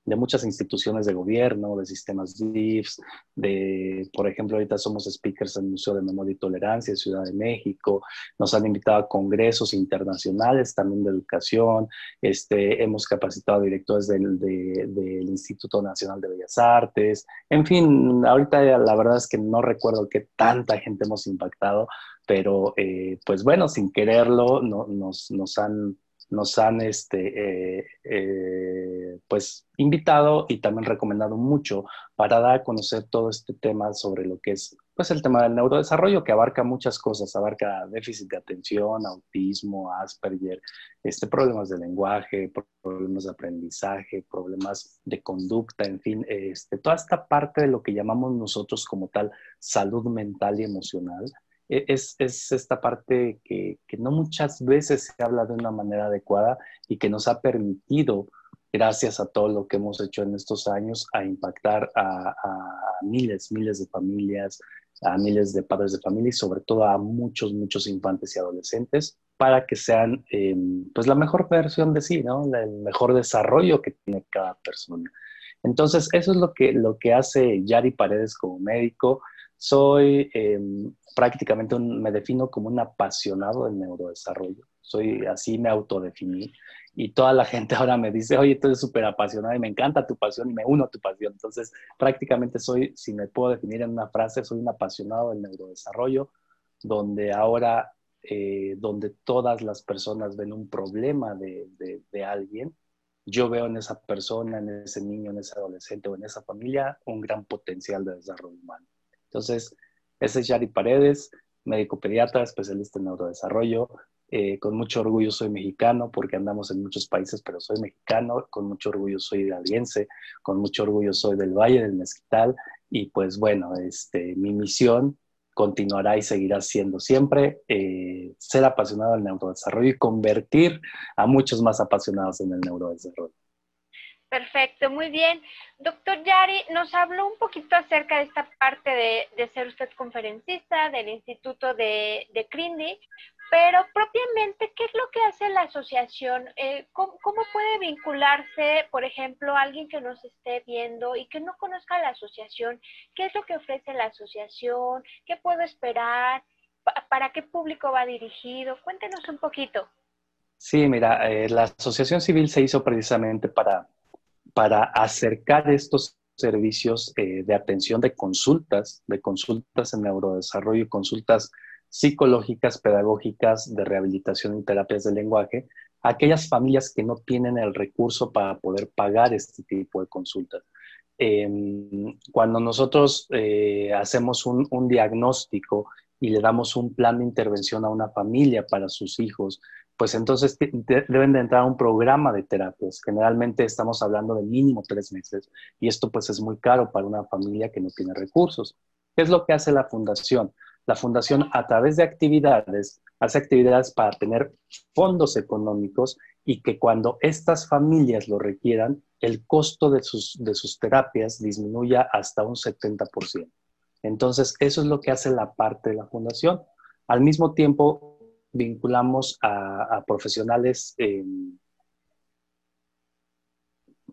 de 0.07 0.17
muchas 0.17 0.45
instituciones 0.45 1.05
de 1.05 1.13
gobierno, 1.13 1.77
de 1.77 1.85
sistemas 1.85 2.39
DIFs, 2.39 3.01
de, 3.35 4.09
por 4.13 4.29
ejemplo, 4.29 4.57
ahorita 4.57 4.79
somos 4.79 5.05
speakers 5.05 5.57
en 5.57 5.65
el 5.65 5.71
Museo 5.73 5.95
de 5.95 6.03
Memoria 6.03 6.33
y 6.33 6.37
Tolerancia 6.37 6.93
de 6.93 6.97
Ciudad 6.97 7.25
de 7.25 7.33
México, 7.33 8.03
nos 8.39 8.55
han 8.55 8.65
invitado 8.65 8.99
a 8.99 9.09
congresos 9.09 9.75
internacionales 9.75 10.75
también 10.75 11.03
de 11.03 11.11
educación, 11.11 11.89
este, 12.23 12.83
hemos 12.83 13.05
capacitado 13.07 13.59
a 13.59 13.65
directores 13.65 14.07
del, 14.07 14.39
del 14.39 15.29
Instituto 15.29 15.83
Nacional 15.83 16.21
de 16.21 16.29
Bellas 16.29 16.57
Artes, 16.57 17.27
en 17.51 17.67
fin, 17.67 18.25
ahorita 18.25 18.63
la 18.79 18.95
verdad 18.95 19.17
es 19.17 19.29
que 19.29 19.39
no 19.39 19.61
recuerdo 19.61 20.09
qué 20.09 20.29
tanta 20.37 20.79
gente 20.79 21.05
hemos 21.05 21.27
impactado, 21.27 21.89
pero 22.27 22.75
eh, 22.77 23.19
pues 23.27 23.43
bueno, 23.43 23.69
sin 23.69 23.91
quererlo, 23.91 24.63
no, 24.63 24.87
nos, 24.87 25.31
nos 25.31 25.59
han 25.59 25.97
nos 26.29 26.59
han 26.59 26.81
este, 26.81 27.79
eh, 27.79 27.87
eh, 28.05 29.19
pues 29.29 29.67
invitado 29.77 30.47
y 30.49 30.59
también 30.59 30.85
recomendado 30.85 31.37
mucho 31.37 31.85
para 32.15 32.41
dar 32.41 32.55
a 32.57 32.65
conocer 32.65 33.05
todo 33.05 33.31
este 33.31 33.55
tema 33.55 33.93
sobre 33.93 34.27
lo 34.27 34.39
que 34.41 34.53
es 34.53 34.77
pues 34.97 35.11
el 35.11 35.21
tema 35.21 35.43
del 35.43 35.55
neurodesarrollo 35.55 36.25
que 36.25 36.33
abarca 36.33 36.65
muchas 36.65 36.99
cosas, 36.99 37.37
abarca 37.37 37.87
déficit 37.89 38.31
de 38.31 38.39
atención, 38.39 39.05
autismo, 39.05 39.93
Asperger, 39.93 40.63
este, 41.03 41.27
problemas 41.27 41.69
de 41.69 41.79
lenguaje, 41.79 42.51
problemas 42.81 43.25
de 43.25 43.31
aprendizaje, 43.31 44.25
problemas 44.29 44.99
de 45.05 45.23
conducta, 45.23 45.85
en 45.85 46.01
fin, 46.01 46.25
este, 46.27 46.79
toda 46.79 46.97
esta 46.97 47.27
parte 47.27 47.61
de 47.61 47.67
lo 47.67 47.83
que 47.83 47.93
llamamos 47.93 48.33
nosotros 48.33 48.87
como 48.87 49.09
tal 49.09 49.31
salud 49.59 50.07
mental 50.07 50.61
y 50.61 50.65
emocional 50.65 51.27
e-, 51.69 51.85
es, 51.89 52.17
esta 52.19 52.81
parte 52.81 53.41
que, 53.45 53.79
no 53.99 54.11
muchas 54.11 54.65
veces 54.65 55.13
se 55.17 55.23
habla 55.23 55.45
de 55.45 55.55
una 55.55 55.71
manera 55.71 56.07
adecuada 56.07 56.59
y 56.89 56.99
que 56.99 57.11
nos 57.11 57.29
ha 57.29 57.41
permitido, 57.41 58.29
gracias 58.73 59.21
a 59.21 59.27
todo 59.27 59.49
lo 59.49 59.67
que 59.67 59.77
hemos 59.77 60.01
hecho 60.01 60.23
en 60.23 60.35
estos 60.35 60.69
años, 60.69 61.07
a 61.13 61.25
impactar 61.25 61.91
a, 61.95 62.35
miles, 63.03 63.53
miles 63.53 63.79
de 63.79 63.87
familias, 63.87 64.59
a 65.03 65.19
miles 65.19 65.53
de 65.53 65.63
padres 65.63 65.93
de 65.93 66.01
familia 66.01 66.31
y 66.31 66.33
sobre 66.33 66.61
todo 66.63 66.85
a 66.85 66.99
muchos, 66.99 67.53
muchos 67.53 67.87
infantes 67.87 68.35
y 68.35 68.39
adolescentes 68.39 69.19
para 69.37 69.67
que 69.67 69.77
sean 69.77 70.25
em, 70.31 70.91
pues 70.95 71.07
la 71.07 71.15
mejor 71.15 71.49
versión 71.51 71.93
de 71.93 72.01
sí, 72.01 72.23
¿no? 72.23 72.45
El 72.55 72.71
mejor 72.79 73.13
desarrollo 73.13 73.83
que 73.83 73.91
tiene 73.91 74.25
cada 74.31 74.55
persona. 74.65 75.11
Entonces, 75.63 76.09
eso 76.13 76.33
es 76.33 76.39
lo 76.39 76.55
que, 76.55 76.73
lo 76.73 76.97
que 76.99 77.13
hace 77.13 77.63
Yari 77.65 77.91
Paredes 77.91 78.37
como 78.37 78.59
médico. 78.59 79.21
Soy 79.57 80.31
em, 80.35 80.95
prácticamente 81.15 81.79
me 81.79 82.13
defino 82.13 82.51
como 82.51 82.69
un 82.69 82.79
apasionado 82.79 83.65
del 83.65 83.79
neurodesarrollo. 83.79 84.67
Soy 84.81 85.25
así, 85.27 85.59
me 85.59 85.69
autodefiní. 85.69 86.53
Y 86.95 87.13
toda 87.13 87.33
la 87.33 87.45
gente 87.45 87.75
ahora 87.75 87.97
me 87.97 88.11
dice, 88.11 88.39
oye, 88.39 88.57
tú 88.57 88.69
eres 88.69 88.81
súper 88.81 89.05
apasionado 89.05 89.55
y 89.55 89.59
me 89.59 89.69
encanta 89.69 90.07
tu 90.07 90.17
pasión 90.17 90.51
y 90.51 90.55
me 90.55 90.65
uno 90.67 90.85
a 90.85 90.91
tu 90.91 91.01
pasión. 91.01 91.33
Entonces, 91.33 91.73
prácticamente 91.99 92.59
soy, 92.59 92.93
si 92.97 93.13
me 93.15 93.29
puedo 93.29 93.53
definir 93.53 93.83
en 93.83 93.91
una 93.91 94.09
frase, 94.09 94.45
soy 94.45 94.61
un 94.61 94.69
apasionado 94.69 95.31
del 95.31 95.43
neurodesarrollo, 95.43 96.31
donde 96.83 97.33
ahora, 97.33 97.93
eh, 98.23 98.75
donde 98.79 99.11
todas 99.25 99.63
las 99.63 99.83
personas 99.83 100.37
ven 100.37 100.53
un 100.53 100.69
problema 100.69 101.35
de, 101.35 101.69
de, 101.79 102.03
de 102.13 102.25
alguien, 102.25 102.77
yo 103.27 103.49
veo 103.51 103.67
en 103.67 103.77
esa 103.77 104.01
persona, 104.01 104.59
en 104.59 104.85
ese 104.85 105.03
niño, 105.03 105.33
en 105.33 105.39
ese 105.39 105.59
adolescente 105.59 106.09
o 106.09 106.15
en 106.15 106.25
esa 106.25 106.43
familia 106.43 106.99
un 107.07 107.21
gran 107.21 107.45
potencial 107.45 108.05
de 108.05 108.15
desarrollo 108.17 108.55
humano. 108.55 108.87
Entonces, 109.37 109.77
ese 110.19 110.41
es 110.41 110.47
Yari 110.47 110.67
Paredes, 110.69 111.31
médico 111.67 112.01
pediatra, 112.01 112.43
especialista 112.43 112.99
en 112.99 113.05
neurodesarrollo. 113.05 113.91
Eh, 114.29 114.59
con 114.59 114.75
mucho 114.75 115.03
orgullo 115.03 115.31
soy 115.31 115.51
mexicano 115.51 116.11
porque 116.11 116.37
andamos 116.37 116.71
en 116.71 116.83
muchos 116.83 117.07
países, 117.07 117.43
pero 117.43 117.61
soy 117.61 117.79
mexicano. 117.79 118.47
Con 118.49 118.67
mucho 118.67 118.89
orgullo 118.89 119.19
soy 119.19 119.43
hidalguense, 119.43 120.09
con 120.43 120.57
mucho 120.57 120.85
orgullo 120.85 121.13
soy 121.13 121.37
del 121.37 121.53
Valle 121.53 121.83
del 121.83 121.93
Mezquital. 121.93 122.57
Y 122.89 123.11
pues 123.11 123.39
bueno, 123.39 123.75
este, 123.75 124.35
mi 124.37 124.55
misión 124.55 125.19
continuará 125.55 126.17
y 126.17 126.23
seguirá 126.23 126.63
siendo 126.63 126.99
siempre 126.99 127.61
eh, 127.69 128.35
ser 128.39 128.65
apasionado 128.65 129.13
del 129.13 129.25
neurodesarrollo 129.25 129.91
y 129.91 129.99
convertir 129.99 130.81
a 131.15 131.27
muchos 131.27 131.61
más 131.61 131.79
apasionados 131.79 132.41
en 132.41 132.55
el 132.55 132.61
neurodesarrollo. 132.61 133.35
Perfecto, 134.37 134.91
muy 134.91 135.09
bien. 135.09 135.41
Doctor 135.79 136.23
Yari, 136.23 136.63
nos 136.71 136.93
habló 136.95 137.27
un 137.27 137.39
poquito 137.39 137.75
acerca 137.75 138.19
de 138.19 138.25
esta 138.25 138.47
parte 138.59 138.91
de, 139.35 139.51
ser 139.55 139.69
usted 139.69 139.89
conferencista 139.97 140.91
del 140.91 141.09
Instituto 141.09 141.73
de, 141.73 142.29
de 142.35 142.47
CRINDI, 142.47 143.01
pero 143.51 143.79
propiamente, 143.95 144.75
¿qué 144.77 144.85
es 144.85 144.93
lo 144.93 145.09
que 145.11 145.23
hace 145.23 145.49
la 145.49 145.63
asociación? 145.63 146.51
Eh, 146.57 146.87
¿cómo, 146.93 147.17
puede 147.51 147.79
vincularse, 147.79 148.87
por 148.91 149.05
ejemplo, 149.05 149.57
alguien 149.57 149.89
que 149.89 150.03
nos 150.03 150.23
esté 150.23 150.63
viendo 150.67 151.17
y 151.17 151.25
que 151.29 151.41
no 151.41 151.57
conozca 151.57 151.99
la 151.99 152.11
asociación? 152.11 152.79
¿Qué 153.15 153.25
es 153.25 153.35
lo 153.35 153.43
que 153.47 153.57
ofrece 153.57 153.95
la 153.95 154.05
asociación? 154.05 155.03
¿Qué 155.25 155.39
puedo 155.39 155.63
esperar? 155.63 156.45
¿Para 157.09 157.33
qué 157.33 157.43
público 157.43 157.91
va 157.91 158.05
dirigido? 158.05 158.77
Cuéntenos 158.85 159.27
un 159.31 159.39
poquito. 159.39 159.89
Sí, 160.59 160.89
mira, 160.89 161.27
eh, 161.31 161.49
la 161.49 161.63
asociación 161.63 162.21
civil 162.21 162.51
se 162.51 162.61
hizo 162.61 162.85
precisamente 162.85 163.49
para, 163.49 163.89
para 164.57 164.85
acercar 164.85 165.69
estos 165.71 166.17
servicios 166.35 167.13
eh, 167.19 167.43
de 167.45 167.55
atención 167.55 168.01
de 168.01 168.15
consultas, 168.15 169.03
de 169.07 169.21
consultas 169.21 169.93
en 169.93 170.01
neurodesarrollo 170.01 170.85
y 170.85 170.89
consultas 170.89 171.51
psicológicas, 171.91 172.79
pedagógicas, 172.79 173.75
de 173.75 173.85
rehabilitación 173.85 174.59
y 174.59 174.65
terapias 174.65 175.05
de 175.05 175.13
lenguaje, 175.13 175.69
a 176.01 176.09
aquellas 176.09 176.49
familias 176.49 176.91
que 176.95 177.03
no 177.03 177.17
tienen 177.17 177.59
el 177.59 177.75
recurso 177.75 178.33
para 178.33 178.59
poder 178.59 178.91
pagar 178.95 179.35
este 179.35 179.63
tipo 179.63 180.01
de 180.01 180.07
consultas. 180.07 180.63
Em, 181.19 182.19
cuando 182.33 182.59
nosotros 182.59 183.27
eh, 183.33 183.93
hacemos 183.93 184.47
un 184.47 184.89
diagnóstico 184.89 185.91
y 186.19 186.31
le 186.31 186.41
damos 186.41 186.77
un 186.77 186.95
plan 186.95 187.19
de 187.19 187.25
intervención 187.25 187.85
a 187.85 187.91
una 187.91 188.09
familia 188.09 188.67
para 188.67 188.89
sus 188.89 189.21
hijos, 189.21 189.61
pues 189.97 190.15
entonces 190.15 190.59
deben 190.59 191.33
de 191.33 191.41
entrar 191.41 191.63
a 191.63 191.67
un 191.67 191.77
programa 191.77 192.33
de 192.33 192.43
terapias. 192.43 193.01
Generalmente 193.05 193.65
estamos 193.65 194.03
hablando 194.03 194.35
de 194.35 194.43
mínimo 194.43 194.83
tres 194.87 195.13
meses 195.13 195.51
y 195.81 195.89
esto 195.89 196.11
pues 196.11 196.29
es 196.31 196.41
muy 196.41 196.59
caro 196.59 196.91
para 196.93 197.07
una 197.07 197.25
familia 197.25 197.71
que 197.71 197.81
no 197.81 197.89
tiene 197.89 198.15
recursos. 198.15 198.77
¿Qué 199.15 199.23
es 199.23 199.31
lo 199.31 199.47
que 199.47 199.55
hace 199.55 199.73
la 199.73 199.85
fundación? 199.85 200.53
La 200.87 200.95
fundación 200.95 201.49
a 201.53 201.67
través 201.67 201.97
de 201.97 202.03
actividades 202.03 203.01
hace 203.21 203.39
actividades 203.39 203.93
para 203.93 204.17
tener 204.17 204.53
fondos 204.95 205.37
económicos 205.37 206.19
y 206.45 206.63
que 206.63 206.79
cuando 206.79 207.19
estas 207.21 207.69
familias 207.69 208.29
lo 208.29 208.39
requieran, 208.39 209.03
el 209.21 209.47
costo 209.47 209.91
de 209.91 210.03
sus, 210.03 210.37
de 210.39 210.55
sus 210.55 210.79
terapias 210.79 211.41
disminuya 211.41 212.09
hasta 212.13 212.45
un 212.45 212.55
70%. 212.55 213.49
Entonces, 214.03 214.55
eso 214.61 214.83
es 214.83 214.87
lo 214.87 215.01
que 215.01 215.11
hace 215.11 215.31
la 215.31 215.55
parte 215.55 215.91
de 215.91 215.97
la 215.97 216.07
fundación. 216.07 216.63
Al 217.09 217.21
mismo 217.23 217.55
tiempo, 217.55 218.16
vinculamos 218.53 219.39
a, 219.43 220.03
profesionales, 220.07 220.95
em, 220.99 221.59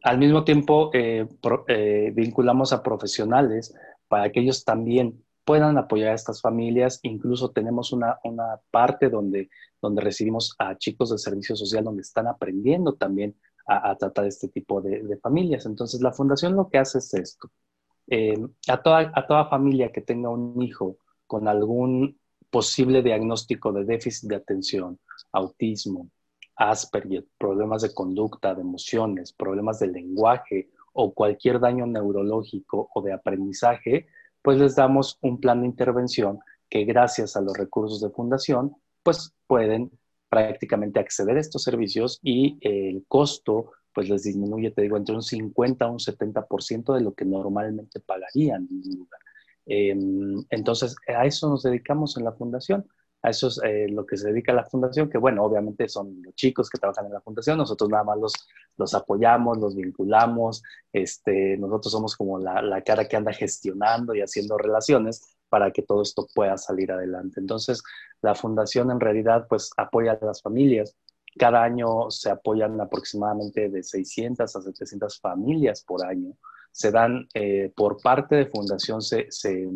al 0.03 0.17
mismo 0.17 0.43
tiempo 0.43 0.91
eh, 0.93 1.27
eh, 1.67 2.11
vinculamos 2.13 2.73
a 2.73 2.83
profesionales 2.83 3.73
para 4.07 4.31
que 4.31 4.41
ellos 4.41 4.65
también 4.65 5.23
puedan 5.45 5.77
apoyar 5.77 6.11
a 6.11 6.15
estas 6.15 6.41
familias. 6.41 6.99
Incluso 7.03 7.51
tenemos 7.51 7.93
una, 7.93 8.17
parte 8.71 9.09
donde, 9.09 9.49
donde 9.81 10.01
recibimos 10.01 10.55
a 10.59 10.77
chicos 10.77 11.11
de 11.11 11.17
servicio 11.17 11.55
social 11.55 11.83
donde 11.83 12.01
están 12.01 12.27
aprendiendo 12.27 12.93
también 12.95 13.35
a, 13.65 13.95
tratar 13.95 14.25
este 14.25 14.49
tipo 14.49 14.81
de, 14.81 15.17
familias. 15.21 15.65
Entonces, 15.65 16.01
la 16.01 16.11
fundación 16.11 16.55
lo 16.55 16.69
que 16.69 16.79
hace 16.79 16.97
es 16.97 17.13
esto. 17.13 17.49
Em, 18.07 18.49
a, 18.67 18.81
toda, 18.81 19.11
a 19.15 19.25
toda 19.25 19.49
familia 19.49 19.91
que 19.91 20.01
tenga 20.01 20.29
un 20.29 20.61
hijo 20.61 20.97
con 21.25 21.47
algún 21.47 22.19
posible 22.53 23.01
diagnóstico 23.01 23.74
de 23.74 23.83
déficit 23.83 24.29
de 24.29 24.36
atención, 24.36 25.00
autismo, 25.31 26.12
Asperger, 26.55 27.25
problemas 27.39 27.81
de 27.81 27.95
conducta, 27.95 28.53
de 28.53 28.62
emociones, 28.62 29.33
problemas 29.33 29.79
de 29.79 29.88
lenguaje 29.88 30.69
o 30.93 31.15
cualquier 31.15 31.60
daño 31.60 31.88
neurológico 31.88 32.91
o 32.93 33.01
de 33.01 33.12
aprendizaje, 33.12 34.05
pues 34.43 34.60
les 34.60 34.75
damos 34.75 35.17
un 35.22 35.39
plan 35.39 35.62
de 35.62 35.65
intervención 35.65 36.38
que 36.69 36.86
gracias 36.86 37.36
a 37.36 37.41
los 37.41 37.57
recursos 37.57 38.01
de 38.01 38.12
fundación, 38.12 38.75
pues 39.01 39.33
pueden 39.48 39.89
prácticamente 40.29 41.00
acceder 41.00 41.38
a 41.38 41.41
estos 41.41 41.63
servicios 41.63 42.19
y 42.22 42.60
el 42.62 43.03
costo 43.07 43.72
pues 43.95 44.10
les 44.10 44.22
disminuye, 44.22 44.69
te 44.69 44.83
digo, 44.83 44.98
entre 44.98 45.15
un 45.15 45.24
50 45.24 45.86
a 45.86 45.89
un 45.89 45.98
70% 45.98 46.93
de 46.93 47.01
lo 47.01 47.15
que 47.15 47.25
normalmente 47.25 48.00
pagarían 48.00 48.67
en 48.69 48.91
un 48.91 48.98
lugar. 49.00 49.22
Em, 49.65 50.43
entonces, 50.50 50.96
a 51.08 51.25
eso 51.25 51.50
nos 51.50 51.63
dedicamos 51.63 52.17
en 52.17 52.25
la 52.25 52.34
fundación. 52.34 52.86
A 53.22 53.29
eso 53.29 53.48
es 53.48 53.62
eh, 53.63 53.88
lo 53.89 54.05
que 54.05 54.17
se 54.17 54.27
dedica 54.27 54.51
la 54.53 54.65
fundación, 54.65 55.10
que 55.10 55.17
bueno, 55.17 55.43
obviamente 55.43 55.88
son 55.88 56.22
los 56.22 56.36
chicos 56.36 56.70
que 56.70 56.77
trabajan 56.77 57.05
en 57.05 57.13
la 57.13 57.22
fundación, 57.22 57.58
nosotros 57.58 57.89
nada 57.89 58.03
más 58.03 58.17
los, 58.20 58.34
los 58.75 58.93
apoyamos, 58.93 59.58
los 59.60 59.75
vinculamos, 59.77 60.62
este, 60.91 61.58
nosotros 61.58 61.93
somos 61.93 62.17
como 62.17 62.38
la, 62.38 62.62
la 62.62 62.82
cara 62.82 63.08
que 63.08 63.15
anda 63.15 63.32
gestionando 63.32 64.13
y 64.13 64.20
haciendo 64.22 64.58
relaciones 64.58 65.38
para 65.48 65.72
que 65.72 65.84
todo 65.84 66.01
esto 66.01 66.27
pueda 66.36 66.58
salir 66.58 66.91
adelante. 66.91 67.39
Entonces, 67.39 67.82
la 68.22 68.36
fundación 68.36 68.91
en 68.91 69.00
realidad 69.00 69.48
pues 69.48 69.72
apoya 69.77 70.20
a 70.22 70.25
las 70.25 70.41
familias. 70.41 70.98
Cada 71.39 71.63
año 71.63 72.12
se 72.12 72.29
apoyan 72.29 72.79
aproximadamente 72.82 73.70
de 73.70 73.84
600 73.84 74.53
a 74.53 74.62
700 74.62 75.20
familias 75.22 75.82
por 75.84 76.05
año 76.05 76.36
se 76.73 76.91
dan 76.91 77.27
eh, 77.35 77.71
por 77.75 78.01
parte 78.01 78.35
de 78.35 78.47
fundación, 78.47 79.01
se, 79.01 79.27
se, 79.29 79.69